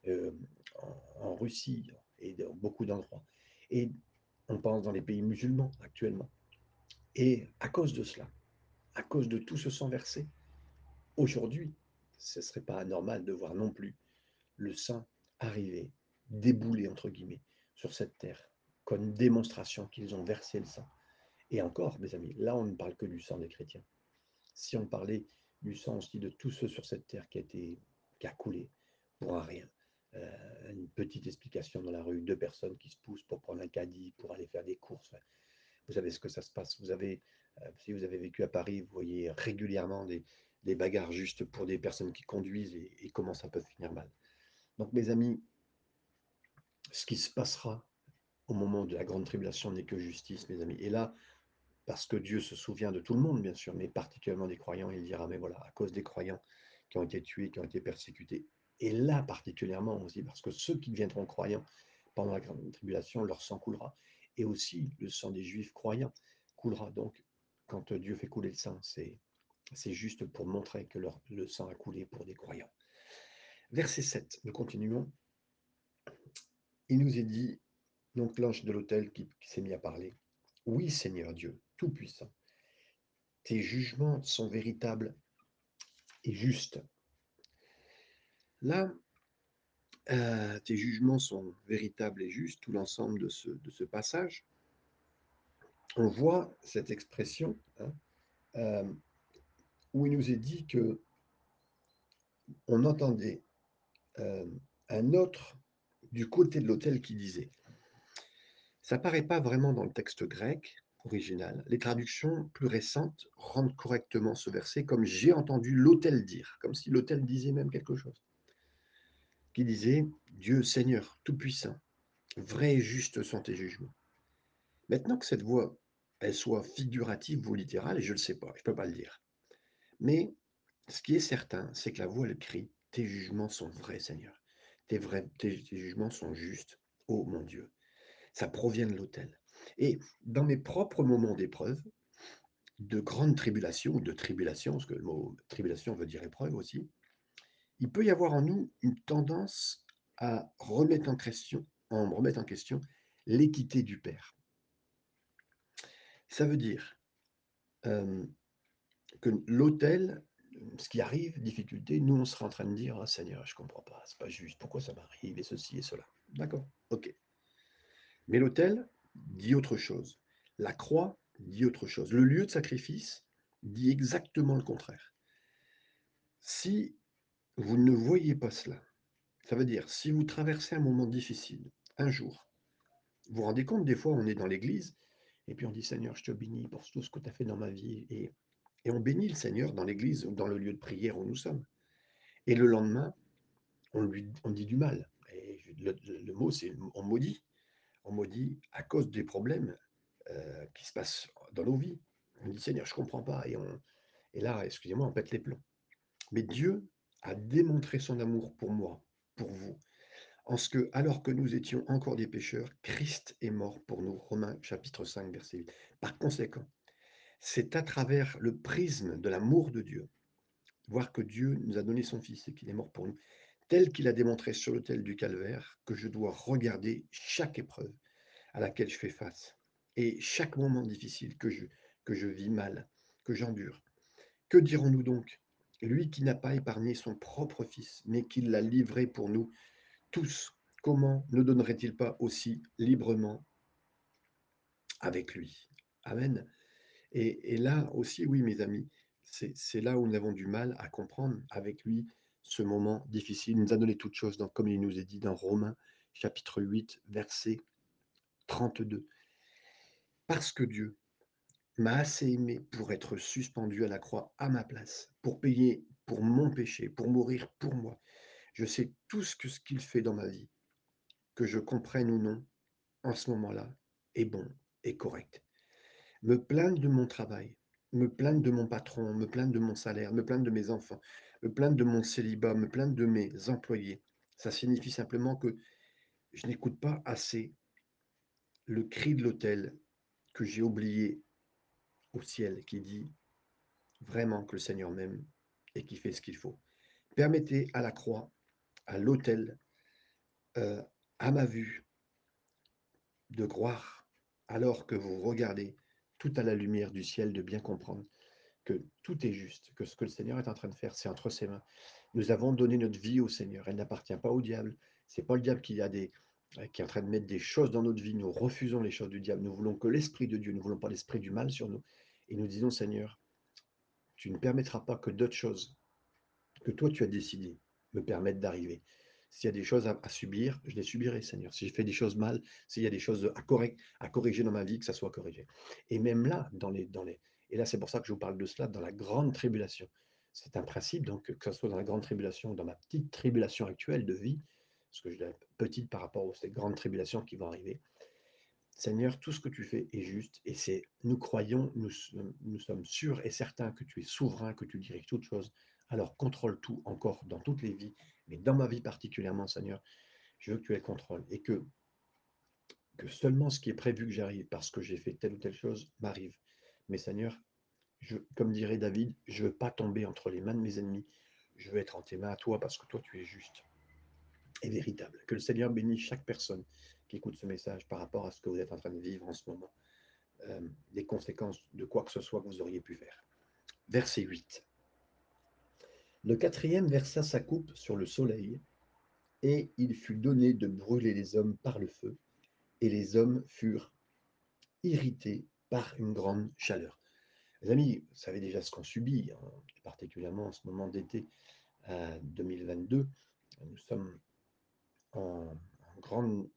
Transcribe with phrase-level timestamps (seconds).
[0.08, 1.88] en en Russie
[2.20, 3.24] et dans beaucoup d'endroits.
[3.70, 3.92] Et
[4.48, 6.30] on pense dans les pays musulmans actuellement.
[7.16, 8.30] Et à cause de cela,
[8.96, 10.28] à cause de tout ce sang versé,
[11.18, 11.74] aujourd'hui,
[12.18, 13.96] ce ne serait pas anormal de voir non plus
[14.58, 15.08] le sang
[15.40, 15.92] arriver,
[16.30, 17.42] «débouler» entre guillemets
[17.76, 18.40] sur cette terre,
[18.84, 20.88] comme démonstration qu'ils ont versé le sang.
[21.50, 23.84] Et encore mes amis, là on ne parle que du sang des chrétiens.
[24.54, 25.26] Si on parlait
[25.62, 27.80] du sang aussi de tous ceux sur cette terre qui
[28.24, 28.70] a coulé
[29.20, 29.70] pour un rien,
[30.16, 30.22] heu,
[30.70, 34.12] une petite explication dans la rue, 2 personnes qui se poussent pour prendre un caddie,
[34.18, 35.14] pour aller faire des courses,
[35.88, 36.80] vous savez ce que ça se passe.
[36.80, 37.22] Vous avez,
[37.62, 40.26] heu, si vous avez vécu à Paris, vous voyez régulièrement des
[40.64, 44.12] des bagarres juste pour des personnes qui conduisent et et comment ça peut finir mal.
[44.78, 45.44] Donc mes amis,
[46.92, 47.86] ce qui se passera
[48.48, 51.16] au moment de la grande tribulation n'est que justice, mes amis et là,
[51.86, 54.92] parce que Dieu se souvient de tout le monde, bien sûr, mais particulièrement des croyants,
[54.92, 56.42] il dira: «Mais voilà, à cause des croyants
[56.90, 58.48] qui ont été tués, qui ont été persécutés»
[58.82, 61.64] et là, particulièrement aussi, parce que ceux qui deviendront croyants
[62.16, 63.96] pendant la grande tribulation, leur sang coulera
[64.38, 66.12] et aussi le sang des juifs croyants
[66.56, 66.90] coulera.
[66.92, 67.24] Donc,
[67.68, 69.18] quand Dieu fait couler le sang, c'est
[69.74, 72.70] c'est juste pour montrer que le sang a coulé pour des croyants.
[73.72, 75.10] Verset 7, nous continuons.
[76.90, 77.62] Il nous est dit,
[78.16, 80.18] donc l'ange de l'autel qui s'est mis à parler:
[80.66, 82.32] «Oui, Seigneur Dieu tout-puissant,
[83.44, 85.16] tes jugements sont véritables
[86.24, 86.80] et justes».
[88.62, 88.94] Là,
[90.12, 93.30] heu, tes jugements sont véritables et justes, tout l'ensemble de
[93.72, 94.46] ce passage.
[95.96, 97.92] On voit cette expression, hein,
[98.54, 99.00] hem,
[99.94, 101.02] où il nous est dit que
[102.68, 103.42] on entendait,
[104.18, 104.60] hem,
[104.90, 105.58] un autre
[106.12, 107.50] du côté de l'autel qui disait
[108.84, 114.52] ça paraît pas vraiment dans le texte grec Les traductions plus récentes rendent correctement ce
[114.52, 118.24] verset comme j'ai entendu l'autel dire, comme si l'autel disait même quelque chose.
[119.54, 121.76] Qui disait: «Dieu Seigneur tout-puissant,
[122.38, 123.94] vrai et juste sont tes jugements».
[124.90, 125.76] Maintenant que cette voix,
[126.20, 129.22] elle soit figurative ou littérale, je ne le sais pas, je peux pas le dire.
[130.00, 130.34] Mais
[130.88, 134.40] ce qui est certain, c'est que la voix, elle crie: «Tes jugements sont vrais Seigneur,
[134.88, 137.72] tes vrais tes tes jugements sont justes, ô mon Dieu».
[138.34, 139.41] Ça provient de l'autel
[139.78, 141.82] et dans mes propres moments d'épreuve,
[142.80, 146.90] de grande tribulation de tribulation, parce que le mot tribulation veut dire épreuve aussi,
[147.80, 149.86] il peut y avoir en nous une tendance
[150.18, 152.80] à remettre en question en remettre en question
[153.26, 154.36] l'équité du Père.
[156.30, 156.98] Ça veut dire,
[157.84, 158.34] hem,
[159.20, 160.24] que l'autel,
[160.78, 163.82] ce qui arrive, difficulté, nous on sera en train de dire: «Ah Seigneur, je comprends
[163.84, 166.08] pas, c'est pas juste, pourquoi ça m'arrive et ceci et cela».
[166.30, 167.14] D'accord, OK.
[168.28, 170.20] Mais l'autel dit autre chose.
[170.58, 172.14] La croix dit autre chose.
[172.14, 173.24] Le lieu de sacrifice
[173.64, 175.14] dit exactement le contraire.
[176.40, 176.96] Si
[177.58, 178.82] vous ne voyez pas cela,
[179.44, 182.48] ça veut dire si vous traversez un moment difficile, un jour,
[183.30, 184.96] vous vous rendez compte, des fois, on est dans l'église
[185.48, 187.46] et puis on dit: «Seigneur, je te bénis pour tout ce que tu as fait
[187.46, 188.34] dans ma vie» et
[188.84, 191.36] et on bénit le Seigneur dans l'église ou dans le lieu de prière où nous
[191.36, 191.64] sommes
[192.48, 193.14] et le lendemain,
[193.94, 197.44] on lui on dit du mal et le le mot, c'est on maudit.
[198.04, 199.78] On maudit à cause des problèmes,
[200.30, 202.00] heu, qui se passent dans nos vies.
[202.42, 203.56] On dit: «Seigneur, je comprends pas» et
[204.34, 205.62] et là, excusez-moi, on pète les plombs.
[206.32, 206.88] Mais Dieu
[207.24, 209.04] a démontré son amour pour moi,
[209.36, 209.78] pour vous,
[210.46, 214.18] en ce que, alors que nous étions encore des pécheurs, Christ est mort pour nous.
[214.18, 215.72] Romains chapitre 5, verset 8.
[216.00, 216.66] Par conséquent,
[217.40, 220.10] c'est à travers le prisme de l'amour de Dieu,
[220.88, 223.18] voir que Dieu nous a donné son Fils et qu'il est mort pour nous,
[223.72, 227.94] tel qu'il a démontré sur l'autel du calvaire, que je dois regarder chaque épreuve
[228.54, 229.56] à laquelle je fais face
[229.96, 231.64] et chaque moment difficile que je
[232.04, 232.90] que je vis mal,
[233.24, 233.82] que j'endure.
[234.50, 235.40] Que dirons-nous donc?
[235.82, 239.54] Lui qui n'a pas épargné son propre fils, mais qui l'a livré pour nous
[240.12, 240.52] tous,
[240.84, 243.46] comment ne donnerait-il pas aussi librement
[245.00, 245.70] avec lui?
[246.04, 246.46] Amen.
[247.14, 248.90] Et là aussi, oui, mes amis,
[249.24, 252.06] c'est là où nous avons du mal à comprendre avec lui
[252.44, 253.54] ce moment difficile.
[253.54, 255.76] Il nous a donné toutes choses, donc comme il nous est dit dans Romains
[256.14, 257.58] chapitre 8, verset
[258.48, 259.08] 32.
[260.28, 260.98] Parce que Dieu
[261.78, 266.22] m'a assez aimé pour être suspendu à la croix à ma place, pour payer pour
[266.22, 268.00] mon péché, pour mourir pour moi.
[268.54, 270.50] Je sais tout ce que ce qu'il fait dans ma vie,
[271.36, 272.46] que je comprenne ou non,
[273.04, 273.74] en ce moment-là,
[274.16, 274.46] est bon
[274.84, 275.42] et correct.
[276.22, 277.56] Me plaindre de mon travail,
[277.94, 281.00] me plaindre de mon patron, me plaindre de mon salaire, me plaindre de mes enfants,
[281.42, 284.04] me plaindre de mon célibat, me plaindre de mes employés,
[284.38, 285.58] ça signifie simplement que
[286.34, 287.54] je n'écoute pas assez
[288.66, 289.78] le cri de l'autel
[290.34, 291.22] que j'ai oublié
[292.14, 293.12] au ciel qui dit
[294.02, 295.24] vraiment que le Seigneur m'aime
[295.76, 296.60] et qui fait ce qu'il faut.
[297.16, 298.32] Permettez à la croix,
[298.88, 299.60] à l'autel,
[300.58, 300.82] euh,
[301.20, 301.86] à ma vue,
[303.30, 304.08] de croire,
[304.48, 305.76] alors que vous regardez
[306.18, 308.06] tout à la lumière du ciel, de bien comprendre
[308.64, 311.10] que tout est juste, que ce que le Seigneur est en train de faire, c'est
[311.10, 311.64] entre ses mains.
[312.14, 314.76] Nous avons donné notre vie au Seigneur, elle n'appartient pas au diable.
[315.08, 316.12] C'est pas le diable qui a des
[316.58, 318.14] euh, qui est en train de mettre des choses dans notre vie.
[318.14, 319.42] Nous refusons les choses du diable.
[319.42, 321.84] Nous voulons que l'esprit de Dieu, nous voulons pas l'esprit du mal sur nous.
[322.28, 323.22] Et nous disons Seigneur,
[324.16, 325.78] tu ne permettras pas que d'autres choses
[326.64, 327.58] que toi tu as décidé
[327.94, 328.82] me permettent d'arriver.
[329.30, 331.54] S'il y a des choses à, subir, je les subirai, Seigneur.
[331.54, 334.52] Si je fais des choses mal, s'il y a des choses à, à corriger dans
[334.52, 335.48] ma vie, que ça soit corrigé.
[335.90, 338.20] Et même là, dans les, dans les, et là c'est pour ça que je vous
[338.20, 339.88] parle de cela, dans la grande tribulation.
[340.34, 343.66] C'est un principe, donc que ce soit dans la grande tribulation, dans ma petite tribulation
[343.66, 344.40] actuelle de vie,
[344.90, 347.80] parce que je l'ai petite par rapport aux ces grandes tribulations qui vont arriver.
[348.70, 351.92] Seigneur, tout ce que tu fais est juste et c'est nous croyons, nous,
[352.42, 355.52] nous sommes sûrs et certains que tu es souverain, que tu diriges toutes choses.
[355.90, 357.94] Alors contrôle tout encore dans toutes les vies
[358.32, 359.84] mais dans ma vie particulièrement, Seigneur,
[360.40, 361.64] je veux que tu aies le contrôle et que,
[362.98, 365.54] que seulement ce qui est prévu que j'arrive parce que j'ai fait telle ou telle
[365.54, 366.36] chose m'arrive.
[366.90, 367.38] Mais Seigneur,
[368.02, 371.06] je, comme dirait David, je ne veux pas tomber entre les mains de mes ennemis.
[371.56, 373.64] Je veux être en tes mains à toi parce que toi, tu es juste
[374.62, 375.24] et véritable.
[375.28, 376.64] Que le Seigneur bénisse chaque personne
[377.08, 379.28] qui écoute ce message par rapport à ce que vous êtes en train de vivre
[379.28, 379.72] en ce moment.
[380.48, 380.62] Euh,
[380.92, 383.24] des conséquences de quoi que ce soit que vous auriez pu faire.
[383.90, 384.64] Verset 8.
[386.24, 388.60] Le quatrième versa sa coupe sur le soleil,
[389.44, 392.18] et il fut donné de brûler les hommes par le feu,
[392.80, 393.92] et les hommes furent
[394.84, 397.00] irrités par une grande chaleur.
[397.62, 399.52] Les amis, vous savez déjà ce qu'on subit, hein,
[399.84, 401.28] particulièrement en ce moment d'été
[402.22, 403.08] 2022.
[403.62, 404.20] Nous sommes
[405.14, 406.50] en, en, grande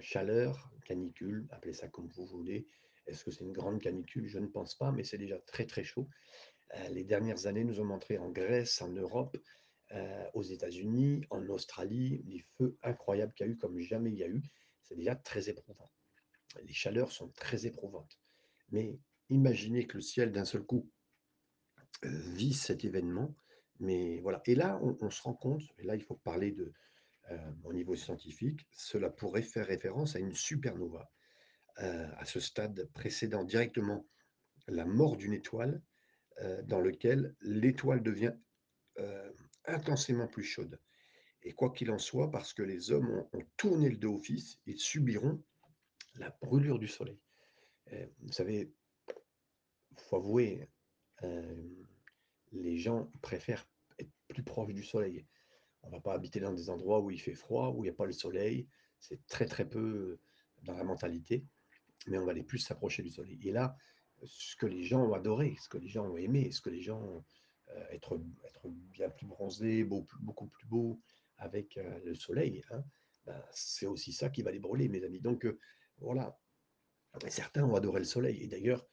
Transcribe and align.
chaleur, 0.00 0.70
canicule, 0.84 1.48
appelez 1.50 1.74
ça 1.74 1.88
comme 1.88 2.08
vous 2.08 2.26
voulez. 2.26 2.68
Est-ce 3.06 3.24
que 3.24 3.32
c'est 3.32 3.44
une 3.44 3.52
grande 3.52 3.80
canicule? 3.80 4.28
Je 4.28 4.38
ne 4.38 4.46
pense 4.46 4.76
pas, 4.76 4.92
mais 4.92 5.02
c'est 5.02 5.18
déjà 5.18 5.38
très 5.40 5.66
très 5.66 5.82
chaud. 5.82 6.08
Euh, 6.76 6.88
les 6.90 7.02
dernières 7.02 7.46
années 7.46 7.64
nous 7.64 7.80
ont 7.80 7.84
montré 7.84 8.18
en 8.18 8.30
Grèce, 8.30 8.80
en 8.82 8.90
Europe, 8.90 9.36
euh, 9.92 10.30
aux 10.34 10.44
États-Unis, 10.44 11.26
en 11.30 11.44
Australie, 11.48 12.22
les 12.26 12.44
feux 12.56 12.78
incroyables 12.82 13.32
qu'il 13.34 13.46
y 13.46 13.48
a 13.48 13.52
eu 13.52 13.56
comme 13.56 13.80
jamais 13.80 14.10
il 14.10 14.18
y 14.18 14.22
a 14.22 14.28
eu. 14.28 14.42
C'est 14.84 14.94
déjà 14.94 15.16
très 15.16 15.48
éprouvant. 15.48 15.90
Les 16.62 16.72
chaleurs 16.72 17.10
sont 17.10 17.30
très 17.30 17.66
éprouvantes. 17.66 18.19
Mais 18.70 18.98
imaginez 19.28 19.86
que 19.86 19.96
le 19.96 20.02
ciel 20.02 20.32
d'un 20.32 20.44
seul 20.44 20.62
coup 20.62 20.90
euh, 22.04 22.08
vit 22.32 22.54
cet 22.54 22.84
événement. 22.84 23.34
Mais 23.78 24.20
voilà. 24.20 24.42
Et 24.46 24.54
là, 24.54 24.78
on, 24.82 25.10
se 25.10 25.22
rend 25.22 25.34
compte, 25.34 25.62
et 25.78 25.84
là, 25.84 25.96
il 25.96 26.02
faut 26.02 26.16
parler 26.16 26.52
de, 26.52 26.72
au 27.64 27.72
niveau 27.72 27.94
scientifique, 27.94 28.66
cela 28.72 29.08
pourrait 29.08 29.42
faire 29.42 29.66
référence 29.66 30.16
à 30.16 30.18
une 30.18 30.34
supernova, 30.34 31.10
à 31.76 32.24
ce 32.26 32.40
stade 32.40 32.90
précédent 32.92 33.44
directement 33.44 34.04
la 34.68 34.84
mort 34.84 35.16
d'une 35.16 35.32
étoile 35.32 35.82
euh, 36.42 36.62
dans 36.62 36.80
lequel 36.80 37.34
l'étoile 37.42 38.02
devient 38.02 38.32
euh, 38.98 39.30
intensément 39.66 40.26
plus 40.26 40.44
chaude. 40.44 40.80
Et 41.42 41.52
quoi 41.52 41.70
qu'il 41.70 41.90
en 41.90 41.98
soit, 41.98 42.30
parce 42.30 42.52
que 42.52 42.62
les 42.62 42.92
hommes 42.92 43.26
ont, 43.32 43.44
tourné 43.56 43.88
le 43.88 43.96
dos 43.96 44.14
au 44.14 44.18
Fils, 44.18 44.58
ils 44.66 44.78
subiront 44.78 45.42
la 46.14 46.30
brûlure 46.42 46.78
du 46.78 46.88
soleil. 46.88 47.18
Euh, 47.92 48.06
vous 48.20 48.32
savez, 48.32 48.72
il 49.08 49.98
faut 49.98 50.16
avouer, 50.16 50.68
les 52.52 52.78
gens 52.78 53.10
préfèrent 53.20 53.68
être 53.98 54.10
plus 54.28 54.42
proches 54.42 54.72
du 54.72 54.84
soleil. 54.84 55.26
On 55.82 55.88
ne 55.88 55.92
va 55.92 56.00
pas 56.00 56.14
habiter 56.14 56.40
dans 56.40 56.52
des 56.52 56.70
endroits 56.70 57.00
où 57.00 57.10
il 57.10 57.20
fait 57.20 57.34
froid, 57.34 57.70
où 57.70 57.84
il 57.84 57.88
n'y 57.88 57.94
a 57.94 57.94
pas 57.94 58.06
le 58.06 58.12
soleil. 58.12 58.66
C'est 58.98 59.26
très 59.26 59.46
très 59.46 59.68
peu 59.68 60.18
dans 60.62 60.74
la 60.74 60.84
mentalité, 60.84 61.44
mais 62.06 62.18
on 62.18 62.24
va 62.24 62.32
aller 62.32 62.42
plus 62.42 62.58
s'approcher 62.58 63.02
du 63.02 63.10
soleil. 63.10 63.38
Et 63.46 63.52
là, 63.52 63.76
ce 64.24 64.56
que 64.56 64.66
les 64.66 64.82
gens 64.82 65.02
ont 65.02 65.14
adoré, 65.14 65.56
ce 65.60 65.68
que 65.68 65.78
les 65.78 65.88
gens 65.88 66.06
ont 66.06 66.16
aimé, 66.16 66.50
ce 66.50 66.60
que 66.60 66.70
les 66.70 66.82
gens 66.82 67.22
euh, 67.76 67.84
être, 67.90 68.20
être 68.44 68.68
bien 68.68 69.10
plus 69.10 69.26
bronzés, 69.26 69.84
beaucoup, 69.84 70.18
beaucoup 70.20 70.46
plus 70.46 70.66
beaux 70.66 71.00
avec 71.38 71.76
euh, 71.76 72.00
le 72.04 72.14
soleil, 72.14 72.62
hein, 72.70 72.84
ben, 73.24 73.42
c'est 73.52 73.86
aussi 73.86 74.12
ça 74.12 74.28
qui 74.28 74.42
va 74.42 74.50
les 74.50 74.58
brûler, 74.58 74.88
mes 74.88 75.04
amis. 75.04 75.20
Donc 75.20 75.46
euh, 75.46 75.58
voilà, 75.98 76.38
certains 77.28 77.64
ont 77.64 77.74
adoré 77.74 78.00
le 78.00 78.04
soleil. 78.04 78.42
Et 78.42 78.46
d'ailleurs, 78.46 78.86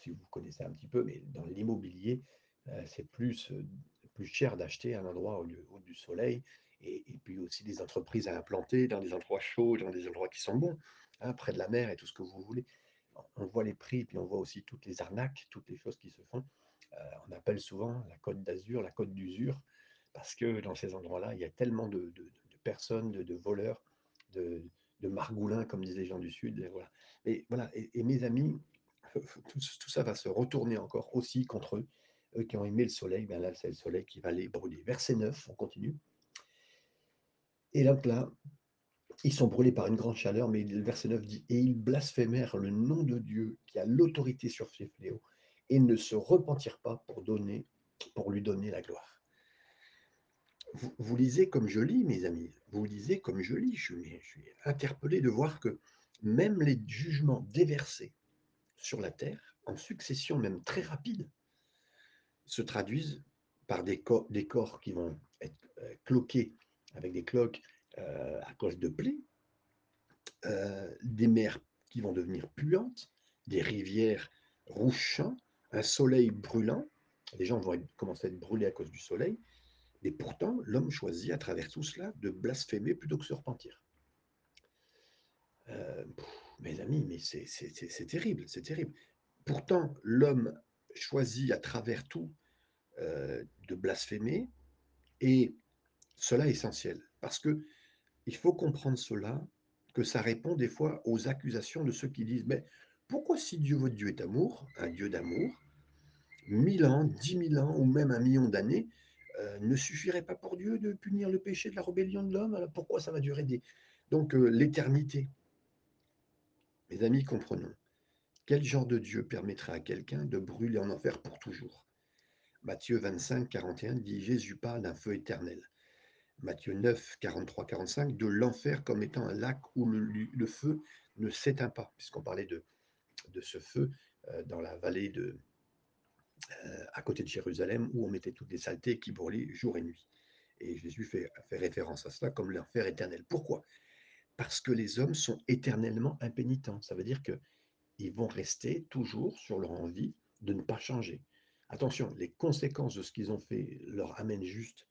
si 0.00 0.10
vous 0.10 0.26
connaissez 0.30 0.64
un 0.64 0.72
petit 0.72 0.86
peu, 0.86 1.02
mais 1.02 1.22
dans 1.26 1.46
l'immobilier, 1.46 2.22
c'est 2.86 3.08
plus, 3.10 3.52
plus 4.14 4.26
cher 4.26 4.56
d'acheter 4.56 4.94
un 4.94 5.04
endroit 5.04 5.38
au, 5.38 5.44
lieu, 5.44 5.64
du 5.84 5.94
soleil. 5.94 6.42
Et, 6.80 7.02
puis 7.24 7.38
aussi 7.38 7.64
des 7.64 7.80
entreprises 7.80 8.28
à 8.28 8.36
implanter 8.36 8.88
dans 8.88 9.00
des 9.00 9.12
endroits 9.12 9.40
chauds, 9.40 9.76
dans 9.76 9.90
des 9.90 10.06
endroits 10.08 10.28
qui 10.28 10.40
sont 10.40 10.56
bons, 10.56 10.78
hein, 11.20 11.32
près 11.32 11.52
de 11.52 11.58
la 11.58 11.68
mer 11.68 11.90
et 11.90 11.96
tout 11.96 12.06
ce 12.06 12.12
que 12.12 12.22
vous 12.22 12.40
voulez 12.42 12.64
on 13.36 13.46
voit 13.46 13.64
les 13.64 13.74
prix, 13.74 14.04
puis 14.04 14.18
on 14.18 14.24
voit 14.24 14.38
aussi 14.38 14.62
toutes 14.62 14.86
les 14.86 15.00
arnaques, 15.00 15.46
toutes 15.50 15.68
les 15.68 15.76
choses 15.76 15.96
qui 15.98 16.10
se 16.10 16.22
font. 16.22 16.44
Euh, 16.94 17.10
on 17.28 17.32
appelle 17.32 17.60
souvent 17.60 18.04
la 18.08 18.16
côte 18.18 18.42
d'Azur 18.42 18.82
la 18.82 18.90
côte 18.90 19.12
d'usure, 19.12 19.60
parce 20.12 20.34
que 20.34 20.60
dans 20.60 20.74
ces 20.74 20.94
endroits-là, 20.94 21.34
il 21.34 21.40
y 21.40 21.44
a 21.44 21.50
tellement 21.50 21.88
de, 21.88 22.12
personnes, 22.64 23.12
de, 23.12 23.34
voleurs, 23.34 23.82
de, 24.32 24.64
margoulins, 25.02 25.64
comme 25.64 25.84
disent 25.84 25.96
les 25.96 26.06
gens 26.06 26.18
du 26.18 26.30
Sud. 26.30 26.58
Et 26.60 26.68
voilà. 26.68 26.90
Et, 27.24 27.46
voilà. 27.48 27.70
Et, 27.74 28.02
mes 28.02 28.24
amis, 28.24 28.60
tout, 29.14 29.90
ça 29.90 30.02
va 30.02 30.14
se 30.14 30.28
retourner 30.28 30.76
encore 30.78 31.14
aussi 31.14 31.44
contre 31.44 31.76
eux, 31.76 31.88
eux 32.36 32.44
qui 32.44 32.56
ont 32.56 32.64
aimé 32.64 32.84
le 32.84 32.88
soleil. 32.88 33.26
Bien 33.26 33.38
là, 33.38 33.54
c'est 33.54 33.68
le 33.68 33.74
soleil 33.74 34.04
qui 34.04 34.20
va 34.20 34.32
les 34.32 34.48
brûler. 34.48 34.82
Verset 34.86 35.16
9, 35.16 35.48
on 35.50 35.54
continue. 35.54 35.96
Et 37.72 37.84
donc 37.84 38.06
là, 38.06 38.30
ils 39.24 39.32
sont 39.32 39.48
brûlés 39.48 39.72
par 39.72 39.86
une 39.86 39.96
grande 39.96 40.16
chaleur, 40.16 40.48
mais 40.48 40.62
le 40.62 40.82
verset 40.82 41.08
9 41.08 41.26
dit 41.26 41.44
Et 41.48 41.58
ils 41.58 41.74
blasphémèrent 41.74 42.56
le 42.56 42.70
nom 42.70 43.02
de 43.02 43.18
Dieu 43.18 43.58
qui 43.66 43.78
a 43.78 43.84
l'autorité 43.84 44.48
sur 44.48 44.70
ces 44.70 44.88
fléaux, 44.88 45.22
et 45.68 45.78
ne 45.78 45.96
se 45.96 46.14
repentirent 46.14 46.78
pas 46.78 47.04
pour 47.06 47.22
lui 48.30 48.42
donner 48.42 48.70
la 48.70 48.82
gloire. 48.82 49.15
Vous, 50.98 51.16
lisez 51.16 51.48
comme 51.48 51.68
je 51.68 51.80
lis, 51.80 52.04
mes 52.04 52.24
amis, 52.24 52.52
vous 52.68 52.84
lisez 52.84 53.20
comme 53.20 53.40
je 53.40 53.54
lis. 53.54 53.76
Je, 53.76 53.94
suis 54.00 54.44
interpellé 54.64 55.20
de 55.20 55.30
voir 55.30 55.58
que 55.60 55.80
même 56.22 56.60
les 56.60 56.78
jugements 56.86 57.46
déversés 57.50 58.12
sur 58.76 59.00
la 59.00 59.10
terre, 59.10 59.40
en 59.64 59.76
succession 59.76 60.38
même 60.38 60.62
très 60.64 60.82
rapide, 60.82 61.28
se 62.44 62.62
traduisent 62.62 63.22
par 63.66 63.84
des, 63.84 64.00
corps, 64.00 64.26
des 64.30 64.46
corps 64.46 64.80
qui 64.80 64.92
vont 64.92 65.18
être 65.40 65.68
euh, 65.78 65.94
cloqués 66.04 66.54
avec 66.94 67.12
des 67.12 67.24
cloques 67.24 67.60
euh, 67.98 68.40
à 68.42 68.54
cause 68.54 68.78
de 68.78 68.88
plaies, 68.88 69.18
euh, 70.44 70.94
des 71.02 71.26
mers 71.26 71.58
qui 71.86 72.00
vont 72.00 72.12
devenir 72.12 72.48
puantes, 72.50 73.10
des 73.46 73.62
rivières 73.62 74.30
rouchant, 74.66 75.36
un 75.72 75.82
soleil 75.82 76.30
brûlant. 76.30 76.86
Les 77.38 77.44
gens 77.44 77.58
vont 77.58 77.88
commencer 77.96 78.26
à 78.26 78.30
être 78.30 78.38
brûlés 78.38 78.66
à 78.66 78.70
cause 78.70 78.90
du 78.90 78.98
soleil. 78.98 79.40
Et 80.02 80.10
pourtant, 80.10 80.58
l'homme 80.64 80.90
choisit 80.90 81.32
à 81.32 81.38
travers 81.38 81.68
tout 81.68 81.82
cela 81.82 82.12
de 82.16 82.30
blasphémer 82.30 82.94
plutôt 82.94 83.16
que 83.16 83.22
de 83.22 83.26
se 83.28 83.34
repentir. 83.34 83.82
Euh, 85.68 86.04
mes 86.60 86.80
amis, 86.80 87.04
mais 87.04 87.18
c'est 87.18 88.06
terrible, 88.06 88.44
c'est 88.48 88.62
terrible. 88.62 88.92
Pourtant, 89.44 89.94
l'homme 90.02 90.58
choisit 90.94 91.50
à 91.50 91.58
travers 91.58 92.06
tout 92.08 92.32
heu, 92.98 93.48
de 93.68 93.74
blasphémer 93.74 94.48
et 95.20 95.56
cela 96.16 96.46
est 96.46 96.52
essentiel 96.52 97.00
parce 97.20 97.38
que 97.38 97.66
il 98.26 98.34
faut 98.36 98.52
comprendre 98.52 98.98
cela, 98.98 99.46
que 99.94 100.02
ça 100.02 100.20
répond 100.20 100.56
des 100.56 100.68
fois 100.68 101.00
aux 101.04 101.28
accusations 101.28 101.84
de 101.84 101.92
ceux 101.92 102.08
qui 102.08 102.24
disent: 102.24 102.44
«Mais 102.46 102.64
pourquoi 103.08 103.38
si 103.38 103.58
Dieu 103.58 103.76
votre 103.76 103.94
Dieu 103.94 104.08
est 104.08 104.20
amour, 104.20 104.66
un 104.78 104.88
Dieu 104.88 105.08
d'amour, 105.08 105.52
1000 106.48 106.84
ans, 106.84 107.04
dix 107.04 107.36
mille 107.36 107.58
ans 107.58 107.74
ou 107.76 107.84
même 107.84 108.10
un 108.10 108.20
million 108.20 108.48
d'années, 108.48 108.88
heu, 109.40 109.58
ne 109.60 109.76
suffirait 109.76 110.22
pas 110.22 110.34
pour 110.34 110.56
Dieu 110.56 110.78
de 110.78 110.92
punir 110.92 111.28
le 111.28 111.38
péché 111.38 111.70
de 111.70 111.76
la 111.76 111.82
rébellion 111.82 112.22
de 112.22 112.32
l'homme? 112.32 112.54
Alors 112.54 112.72
pourquoi 112.72 113.00
ça 113.00 113.12
va 113.12 113.20
durer 113.20 113.42
des 113.42 113.62
donc 114.10 114.34
heu, 114.34 114.48
l'éternité?» 114.48 115.28
Mes 116.90 117.02
amis, 117.02 117.24
comprenons. 117.24 117.74
Quel 118.46 118.62
genre 118.62 118.86
de 118.86 118.98
Dieu 118.98 119.26
permettrait 119.26 119.72
à 119.72 119.80
quelqu'un 119.80 120.24
de 120.24 120.38
brûler 120.38 120.78
en 120.78 120.88
enfer 120.90 121.20
pour 121.20 121.38
toujours? 121.40 121.84
Matthieu 122.62 122.98
25, 122.98 123.48
41 123.48 123.96
dit 123.96 124.20
Jésus 124.20 124.56
parle 124.56 124.82
d'un 124.82 124.94
feu 124.94 125.14
éternel. 125.14 125.60
Matthieu 126.42 126.74
9, 126.74 127.16
43-45, 127.20 128.16
de 128.16 128.26
l'enfer 128.26 128.84
comme 128.84 129.02
étant 129.02 129.26
un 129.26 129.34
lac 129.34 129.58
où 129.74 129.86
le, 129.86 130.46
feu 130.46 130.82
ne 131.16 131.30
s'éteint 131.30 131.70
pas, 131.70 131.92
puisqu'on 131.96 132.22
parlait 132.22 132.46
de, 132.46 132.64
de 133.28 133.40
ce 133.40 133.58
feu 133.58 133.90
euh, 134.28 134.44
dans 134.44 134.60
la 134.60 134.76
vallée 134.76 135.08
de, 135.08 135.22
euh, 135.22 135.40
à 136.92 137.02
côté 137.02 137.22
de 137.22 137.28
Jérusalem, 137.28 137.90
où 137.94 138.06
on 138.06 138.10
mettait 138.10 138.32
toutes 138.32 138.50
les 138.50 138.58
saletés 138.58 138.98
qui 138.98 139.12
brûlaient 139.12 139.48
jour 139.52 139.76
et 139.76 139.82
nuit. 139.82 140.06
Et 140.60 140.78
Jésus 140.78 141.04
fait, 141.04 141.30
fait 141.48 141.58
référence 141.58 142.06
à 142.06 142.10
cela 142.10 142.30
comme 142.30 142.50
l'enfer 142.50 142.86
éternel. 142.86 143.24
Pourquoi? 143.28 143.62
Parce 144.36 144.60
que 144.60 144.72
les 144.72 144.98
hommes 144.98 145.14
sont 145.14 145.38
éternellement 145.48 146.18
impénitents. 146.20 146.80
Ça 146.82 146.94
veut 146.94 147.04
dire 147.04 147.22
qu'ils 147.22 148.12
vont 148.12 148.26
rester 148.26 148.84
toujours 148.90 149.38
sur 149.38 149.58
leur 149.58 149.72
envie 149.72 150.14
de 150.40 150.52
ne 150.52 150.62
pas 150.62 150.78
changer. 150.78 151.22
Attention, 151.68 152.14
les 152.16 152.30
conséquences 152.30 152.94
de 152.94 153.02
ce 153.02 153.12
qu'ils 153.12 153.30
ont 153.32 153.40
fait 153.40 153.80
leur 153.86 154.18
amènent 154.20 154.44
juste 154.44 154.86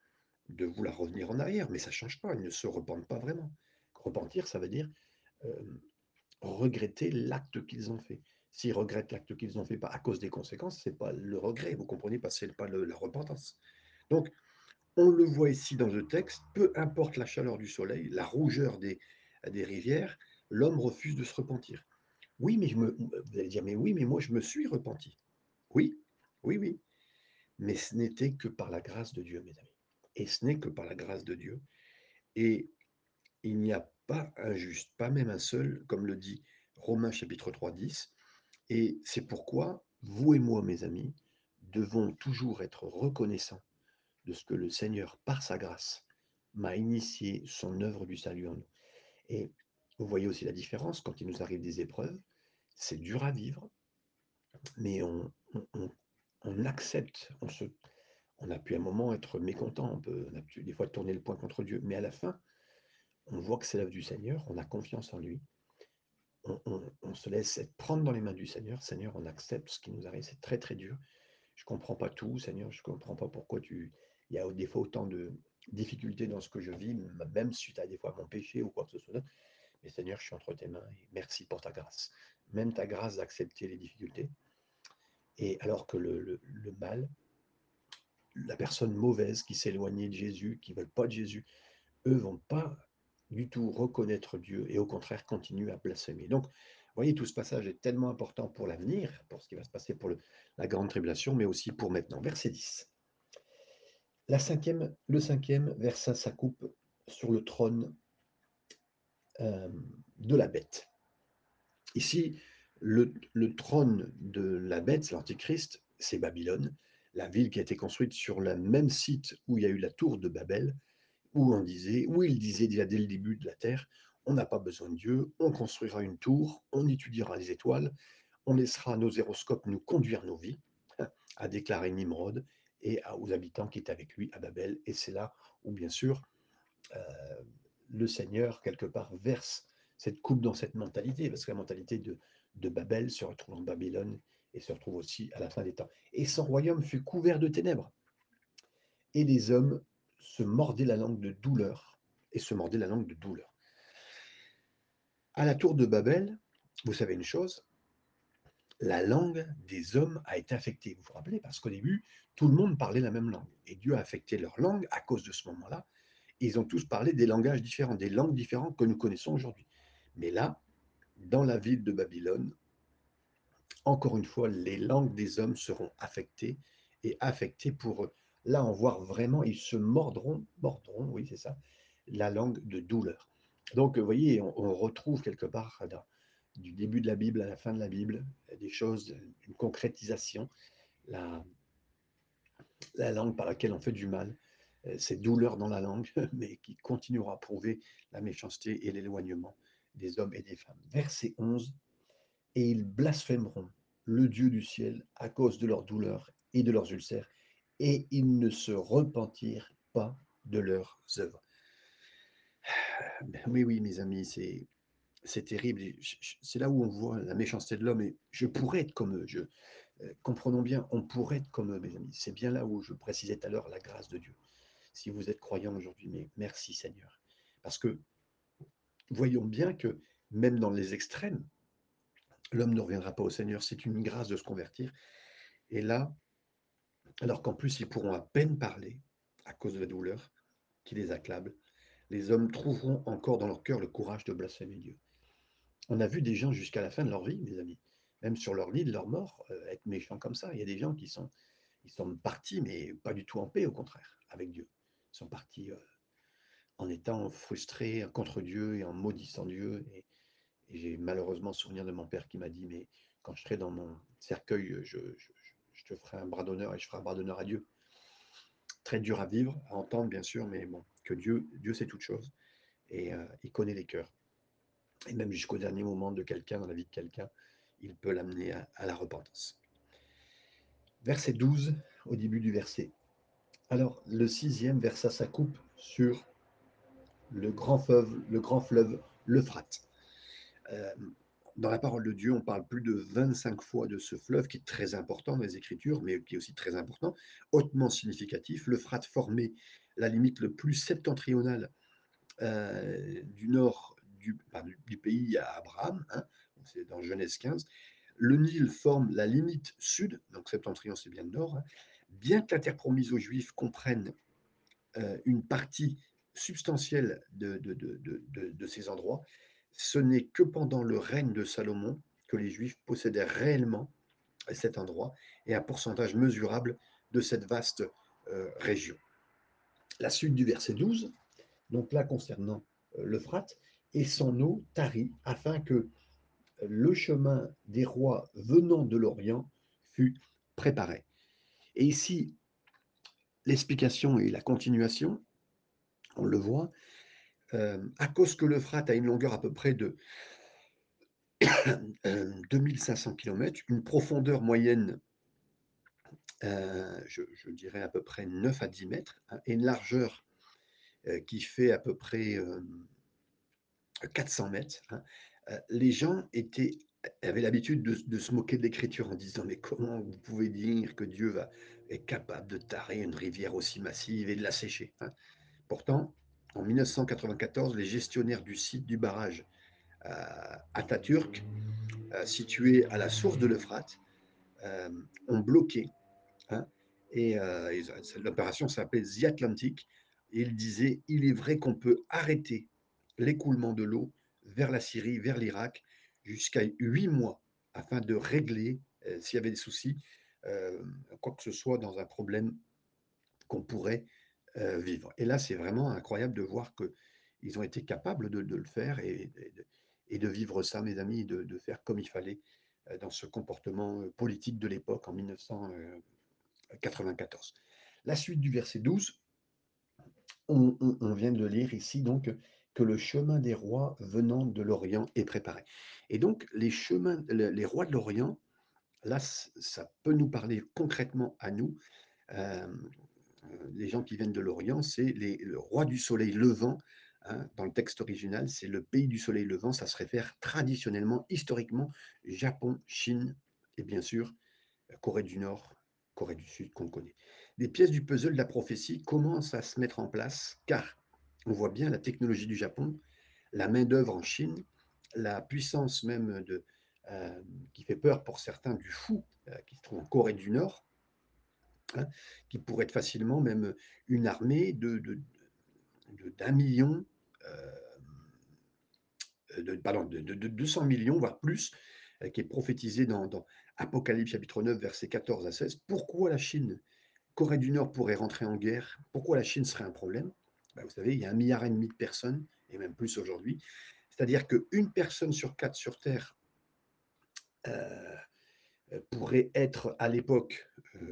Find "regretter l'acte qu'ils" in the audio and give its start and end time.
6.42-7.92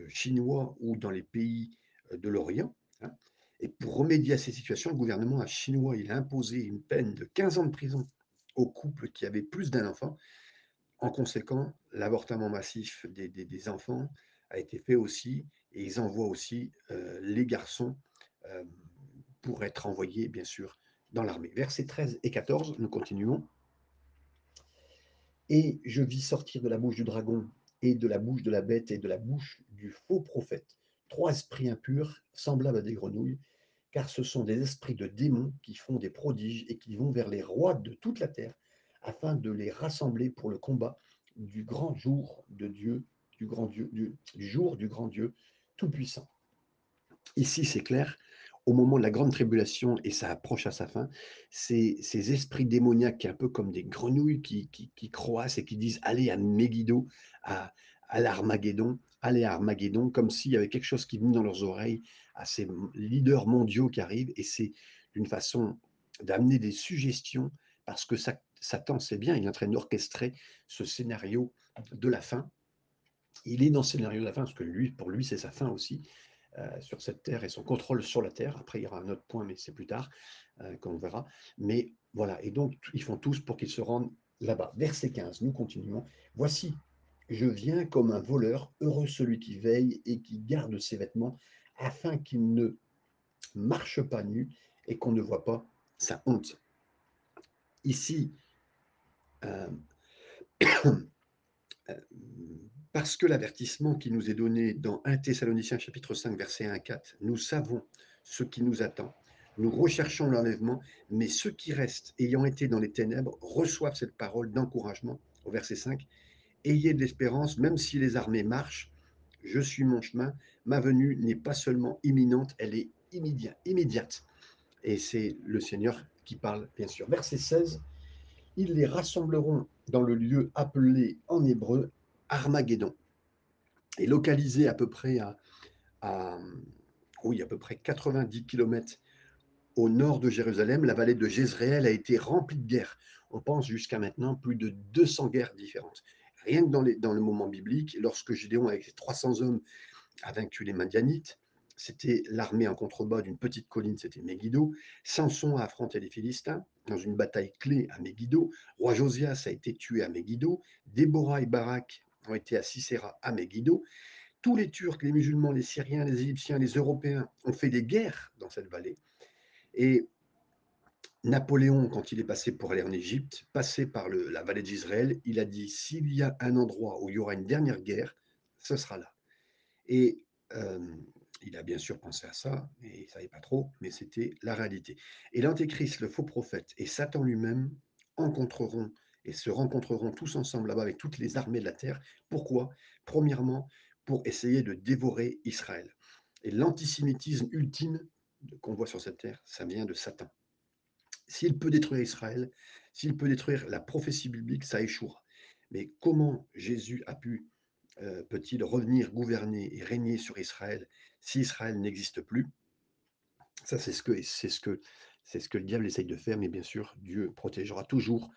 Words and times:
chinois 0.09 0.75
ou 0.79 0.95
dans 0.95 1.11
les 1.11 1.23
pays 1.23 1.77
euh, 2.11 2.17
de 2.17 2.29
l'Orient. 2.29 2.75
Hein. 3.01 3.11
Et 3.59 3.69
pour 3.69 3.97
remédier 3.97 4.33
à 4.33 4.37
ces 4.37 4.51
situations, 4.51 4.91
le 4.91 4.95
gouvernement 4.95 5.45
chinois 5.45 5.95
il 5.97 6.11
a 6.11 6.17
imposé 6.17 6.63
une 6.63 6.81
peine 6.81 7.13
de 7.13 7.25
15 7.25 7.57
ans 7.57 7.65
de 7.65 7.71
prison 7.71 8.07
aux 8.55 8.69
couples 8.69 9.09
qui 9.09 9.25
avaient 9.25 9.41
plus 9.41 9.71
d'un 9.71 9.87
enfant. 9.87 10.17
En 10.99 11.11
conséquent, 11.11 11.73
l'avortement 11.91 12.49
massif 12.49 13.05
des, 13.09 13.69
enfants 13.69 14.09
a 14.49 14.59
été 14.59 14.79
fait 14.79 14.95
aussi, 14.95 15.45
et 15.73 15.83
ils 15.83 15.99
envoient 15.99 16.27
aussi 16.27 16.71
euh, 16.91 17.19
les 17.21 17.45
garçons 17.45 17.97
euh, 18.45 18.63
pour 19.41 19.63
être 19.63 19.85
envoyés, 19.85 20.29
bien 20.29 20.45
sûr, 20.45 20.79
dans 21.11 21.23
l'armée. 21.23 21.49
Versets 21.49 21.85
13 21.85 22.19
et 22.23 22.31
14, 22.31 22.77
nous 22.79 22.89
continuons. 22.89 23.47
Et 25.49 25.81
je 25.83 26.01
vis 26.01 26.21
sortir 26.21 26.61
de 26.61 26.69
la 26.69 26.77
bouche 26.77 26.95
du 26.95 27.03
dragon 27.03 27.49
et 27.83 27.95
de 27.95 28.07
la 28.07 28.17
bouche 28.17 28.43
de 28.43 28.49
la 28.49 28.61
bête 28.61 28.91
et 28.91 28.97
de 28.97 29.09
la 29.09 29.17
bouche 29.17 29.61
du 29.69 29.91
faux 29.91 30.21
prophète 30.21 30.77
trois 31.09 31.31
esprits 31.31 31.69
impurs 31.69 32.23
semblables 32.33 32.77
à 32.77 32.81
des 32.81 32.93
grenouilles, 32.93 33.37
car 33.91 34.09
ce 34.09 34.23
sont 34.23 34.45
des 34.45 34.59
esprits 34.61 34.95
de 34.95 35.05
démons 35.05 35.53
qui 35.61 35.75
font 35.75 35.97
des 35.97 36.09
prodiges 36.09 36.65
et 36.69 36.77
qui 36.77 36.95
vont 36.95 37.11
vers 37.11 37.27
les 37.27 37.43
rois 37.43 37.75
de 37.75 37.93
toute 37.93 38.19
la 38.19 38.29
terre 38.29 38.55
afin 39.01 39.35
de 39.35 39.51
les 39.51 39.69
rassembler 39.69 40.29
pour 40.29 40.49
le 40.49 40.57
combat 40.57 40.97
du 41.35 41.65
grand 41.65 41.93
jour 41.93 42.45
de 42.49 42.67
Dieu, 42.67 43.03
du 43.37 43.45
grand 43.45 43.67
Dieu, 43.67 43.89
du, 43.91 44.15
du 44.33 44.47
jour 44.47 44.77
du 44.77 44.87
grand 44.87 45.09
Dieu 45.09 45.35
tout-puissant. 45.75 46.27
Ici, 47.35 47.65
c'est 47.65 47.83
clair, 47.83 48.17
au 48.65 48.73
moment 48.73 48.97
de 48.97 49.03
la 49.03 49.11
grande 49.11 49.31
tribulation, 49.31 49.97
et 50.03 50.11
ça 50.11 50.29
approche 50.29 50.67
à 50.67 50.71
sa 50.71 50.87
fin, 50.87 51.09
ces, 51.49 51.97
ces 52.01 52.31
esprits 52.31 52.65
démoniaques, 52.65 53.25
un 53.25 53.33
peu 53.33 53.49
comme 53.49 53.71
des 53.71 53.83
grenouilles 53.83 54.41
qui, 54.41 54.69
qui, 54.69 54.91
qui 54.95 55.09
croissent 55.09 55.57
et 55.57 55.65
qui 55.65 55.77
disent 55.77 55.99
allez 56.01 56.29
à 56.29 56.37
Megiddo, 56.37 57.07
à, 57.43 57.73
à 58.07 58.19
l'Armageddon, 58.21 58.99
allez 59.21 59.43
à 59.43 59.53
Armageddon, 59.53 60.09
comme 60.09 60.29
s'il 60.29 60.51
y 60.51 60.57
avait 60.57 60.69
quelque 60.69 60.85
chose 60.85 61.05
qui 61.05 61.17
venait 61.17 61.33
dans 61.33 61.43
leurs 61.43 61.63
oreilles, 61.63 62.03
à 62.35 62.45
ces 62.45 62.67
leaders 62.93 63.47
mondiaux 63.47 63.89
qui 63.89 64.01
arrivent, 64.01 64.31
et 64.35 64.43
c'est 64.43 64.73
d'une 65.13 65.27
façon 65.27 65.77
d'amener 66.21 66.59
des 66.59 66.71
suggestions, 66.71 67.51
parce 67.85 68.05
que 68.05 68.15
Satan 68.59 68.99
sait 68.99 69.17
bien, 69.17 69.35
il 69.35 69.43
est 69.43 69.49
en 69.49 69.53
train 69.53 69.67
d'orchestrer 69.67 70.33
ce 70.67 70.85
scénario 70.85 71.53
de 71.91 72.07
la 72.07 72.21
fin. 72.21 72.49
Il 73.45 73.63
est 73.63 73.69
dans 73.69 73.83
ce 73.83 73.97
scénario 73.97 74.21
de 74.21 74.25
la 74.25 74.33
fin, 74.33 74.43
parce 74.43 74.53
que 74.53 74.63
lui, 74.63 74.91
pour 74.91 75.09
lui, 75.09 75.25
c'est 75.25 75.37
sa 75.37 75.51
fin 75.51 75.69
aussi. 75.69 76.01
Euh, 76.59 76.81
sur 76.81 77.01
cette 77.01 77.23
terre 77.23 77.43
et 77.43 77.49
son 77.49 77.63
contrôle 77.63 78.03
sur 78.03 78.21
la 78.21 78.29
terre. 78.29 78.55
Après, 78.57 78.77
il 78.79 78.83
y 78.83 78.85
aura 78.85 78.99
un 78.99 79.09
autre 79.09 79.23
point, 79.27 79.43
mais 79.43 79.55
c'est 79.55 79.71
plus 79.71 79.87
tard 79.87 80.11
euh, 80.61 80.77
qu'on 80.77 80.99
verra. 80.99 81.25
Mais 81.57 81.93
voilà, 82.13 82.39
et 82.43 82.51
donc 82.51 82.75
ils 82.93 83.01
font 83.01 83.17
tous 83.17 83.39
pour 83.39 83.57
qu'ils 83.57 83.71
se 83.71 83.81
rendent 83.81 84.11
là-bas. 84.39 84.71
Verset 84.77 85.11
15, 85.11 85.41
nous 85.41 85.51
continuons. 85.51 86.05
Voici, 86.35 86.75
je 87.27 87.47
viens 87.47 87.85
comme 87.85 88.11
un 88.11 88.19
voleur, 88.19 88.71
heureux 88.81 89.07
celui 89.07 89.39
qui 89.39 89.57
veille 89.57 90.03
et 90.05 90.21
qui 90.21 90.41
garde 90.41 90.77
ses 90.77 90.95
vêtements, 90.95 91.39
afin 91.77 92.19
qu'il 92.19 92.53
ne 92.53 92.77
marche 93.55 94.03
pas 94.03 94.21
nu 94.21 94.55
et 94.87 94.99
qu'on 94.99 95.11
ne 95.11 95.21
voit 95.21 95.45
pas 95.45 95.65
sa 95.97 96.21
honte. 96.27 96.61
Ici, 97.83 98.35
euh, 99.43 99.71
parce 102.93 103.17
que 103.17 103.25
l'avertissement 103.25 103.95
qui 103.95 104.11
nous 104.11 104.29
est 104.29 104.35
donné 104.35 104.75
dans 104.75 105.01
1 105.03 105.17
Thessaloniciens 105.17 105.79
chapitre 105.79 106.13
5 106.13 106.37
verset 106.37 106.67
1 106.67 106.73
à 106.73 106.79
4, 106.79 107.17
nous 107.21 107.37
savons 107.37 107.81
ce 108.21 108.43
qui 108.43 108.61
nous 108.61 108.83
attend. 108.83 109.15
Nous 109.57 109.71
recherchons 109.71 110.27
l'enlèvement, 110.27 110.79
mais 111.09 111.27
ceux 111.27 111.49
qui 111.49 111.73
restent, 111.73 112.13
ayant 112.19 112.45
été 112.45 112.67
dans 112.67 112.79
les 112.79 112.91
ténèbres, 112.91 113.35
reçoivent 113.41 113.95
cette 113.95 114.15
parole 114.15 114.51
d'encouragement 114.51 115.19
au 115.43 115.51
verset 115.51 115.75
5. 115.75 116.05
Ayez 116.65 116.93
de 116.93 116.99
l'espérance, 116.99 117.57
même 117.57 117.77
si 117.77 117.97
les 117.97 118.15
armées 118.15 118.43
marchent, 118.43 118.91
je 119.43 119.59
suis 119.59 119.83
mon 119.83 120.01
chemin, 120.01 120.33
ma 120.65 120.79
venue 120.79 121.17
n'est 121.17 121.35
pas 121.35 121.53
seulement 121.55 121.99
imminente, 122.03 122.53
elle 122.59 122.75
est 122.75 122.89
immédiate. 123.11 124.23
Et 124.83 124.99
c'est 124.99 125.35
le 125.43 125.59
Seigneur 125.59 126.05
qui 126.25 126.35
parle, 126.35 126.69
bien 126.77 126.87
sûr. 126.87 127.09
Verset 127.09 127.37
16, 127.37 127.81
ils 128.55 128.73
les 128.73 128.85
rassembleront 128.85 129.65
dans 129.89 130.01
le 130.01 130.13
lieu 130.13 130.51
appelé 130.53 131.17
en 131.27 131.43
hébreu 131.43 131.91
Armageddon 132.33 132.95
est 133.99 134.07
localisé 134.07 134.67
à 134.67 134.73
peu 134.73 134.89
près 134.89 135.19
à, 135.19 135.37
oui, 137.23 137.41
à 137.43 137.45
peu 137.45 137.59
près 137.59 137.75
90 137.75 138.45
km 138.45 138.97
au 139.75 139.87
nord 139.87 140.19
de 140.19 140.29
Jérusalem. 140.29 140.83
La 140.83 140.95
vallée 140.95 141.13
de 141.13 141.27
Jézréel 141.27 141.85
a 141.85 141.91
été 141.91 142.17
remplie 142.17 142.57
de 142.57 142.65
guerres. 142.65 142.97
On 143.29 143.39
pense 143.39 143.67
jusqu'à 143.67 143.99
maintenant 143.99 144.35
plus 144.35 144.55
de 144.55 144.69
200 144.69 145.29
guerres 145.29 145.53
différentes. 145.53 146.03
Rien 146.43 146.63
que 146.63 146.69
dans, 146.69 147.13
le 147.13 147.21
moment 147.21 147.47
biblique, 147.47 147.95
lorsque 148.01 148.33
Gédéon, 148.33 148.67
avec 148.67 148.83
ses 148.83 148.93
300 148.93 149.41
hommes, 149.41 149.61
a 150.23 150.31
vaincu 150.31 150.63
les 150.63 150.73
Madianites, 150.73 151.39
c'était 151.75 152.23
l'armée 152.29 152.67
en 152.67 152.75
contrebas 152.75 153.21
d'une 153.21 153.37
petite 153.37 153.67
colline, 153.67 153.97
c'était 153.97 154.21
Megiddo. 154.21 154.73
Samson 155.03 155.57
a 155.57 155.63
affronté 155.63 155.99
les 155.99 156.09
Philistins 156.09 156.65
dans 156.87 156.97
une 156.97 157.15
bataille 157.15 157.51
clé 157.59 157.87
à 157.91 157.99
Megiddo. 157.99 158.51
Roi 158.79 158.95
Josias 158.95 159.43
a 159.45 159.51
été 159.51 159.73
tué 159.73 160.03
à 160.03 160.09
Megiddo. 160.09 160.61
Déborah 160.87 161.41
et 161.41 161.45
Barak 161.45 162.03
ont 162.29 162.35
été 162.35 162.57
à 162.57 162.63
Sisera, 162.63 163.17
à 163.21 163.31
Megiddo. 163.31 163.83
Tous 164.41 164.55
les 164.55 164.69
Turcs, 164.69 164.97
les 165.01 165.11
musulmans, 165.11 165.51
les 165.51 165.61
Syriens, 165.61 166.03
les 166.03 166.21
Égyptiens, 166.21 166.57
les 166.57 166.73
Européens 166.73 167.29
ont 167.45 167.53
fait 167.53 167.69
des 167.69 167.83
guerres 167.83 168.33
dans 168.37 168.49
cette 168.49 168.67
vallée. 168.67 168.97
Et 169.73 170.07
Napoléon, 171.23 171.87
quand 171.87 172.11
il 172.11 172.19
est 172.19 172.25
passé 172.25 172.51
pour 172.51 172.73
aller 172.73 172.81
en 172.81 172.91
Égypte, 172.91 173.45
passé 173.53 173.85
par 173.85 174.09
la 174.09 174.43
vallée 174.43 174.61
d'Israël, 174.61 175.21
il 175.23 175.39
a 175.39 175.45
dit 175.45 175.69
s'il 175.69 176.13
y 176.13 176.21
a 176.21 176.35
un 176.41 176.57
endroit 176.57 177.01
où 177.01 177.09
il 177.09 177.15
y 177.15 177.17
aura 177.17 177.33
une 177.33 177.45
dernière 177.45 177.79
guerre, 177.79 178.15
ce 178.59 178.75
sera 178.75 178.97
là. 178.97 179.13
Et 179.87 180.21
euh, 180.53 180.97
il 181.41 181.55
a 181.55 181.63
bien 181.63 181.77
sûr 181.77 181.99
pensé 181.99 182.27
à 182.27 182.33
ça, 182.33 182.69
mais 182.81 182.91
il 182.93 183.03
ne 183.03 183.09
savait 183.09 183.27
pas 183.29 183.39
trop, 183.39 183.71
mais 183.79 183.91
c'était 183.91 184.33
la 184.41 184.55
réalité. 184.55 184.97
Et 185.31 185.41
l'Antéchrist, 185.41 186.01
le 186.01 186.09
faux 186.09 186.23
prophète, 186.23 186.71
et 186.77 186.85
Satan 186.85 187.23
lui-même 187.23 187.73
rencontreront 188.17 188.91
et 189.25 189.33
se 189.33 189.49
rencontreront 189.49 190.11
tous 190.11 190.35
ensemble 190.35 190.69
là-bas 190.69 190.83
avec 190.83 190.97
toutes 190.97 191.17
les 191.17 191.37
armées 191.37 191.59
de 191.59 191.65
la 191.65 191.71
terre. 191.71 191.99
Pourquoi? 192.29 192.69
Premièrement, 193.05 193.67
pour 194.05 194.21
essayer 194.25 194.63
de 194.63 194.73
dévorer 194.73 195.39
Israël. 195.45 195.93
Et 196.43 196.51
l'antisémitisme 196.51 197.47
ultime 197.51 197.99
qu'on 198.61 198.73
voit 198.73 198.87
sur 198.87 199.01
cette 199.01 199.17
terre, 199.17 199.41
ça 199.45 199.65
vient 199.65 199.85
de 199.85 199.93
Satan. 199.93 200.27
S'il 201.27 201.57
peut 201.57 201.69
détruire 201.69 202.01
Israël, 202.01 202.51
s'il 202.91 203.15
peut 203.15 203.29
détruire 203.29 203.65
la 203.69 203.79
prophétie 203.79 204.29
biblique, 204.29 204.65
ça 204.65 204.81
échouera. 204.81 205.23
Mais 205.71 205.93
comment 206.01 206.47
Jésus 206.53 207.03
a 207.07 207.15
pu, 207.15 207.47
euh, 208.01 208.23
peut-il 208.25 208.63
revenir 208.63 209.11
gouverner 209.11 209.75
et 209.75 209.83
régner 209.83 210.17
sur 210.17 210.37
Israël 210.37 210.87
si 211.19 211.39
Israël 211.39 211.79
n'existe 211.79 212.21
plus? 212.21 212.47
Ça, 213.63 213.79
c'est 213.79 213.93
ce 213.93 214.03
que 214.03 214.21
c'est 214.21 214.49
ce 214.49 214.59
que 214.59 214.81
c'est 215.23 215.39
ce 215.39 215.47
que 215.47 215.57
le 215.57 215.63
diable 215.63 215.87
essaye 215.87 216.05
de 216.05 216.17
faire, 216.17 216.37
mais 216.37 216.49
bien 216.49 216.63
sûr, 216.63 216.95
Dieu 216.99 217.31
protégera 217.31 217.85
toujours 217.85 218.29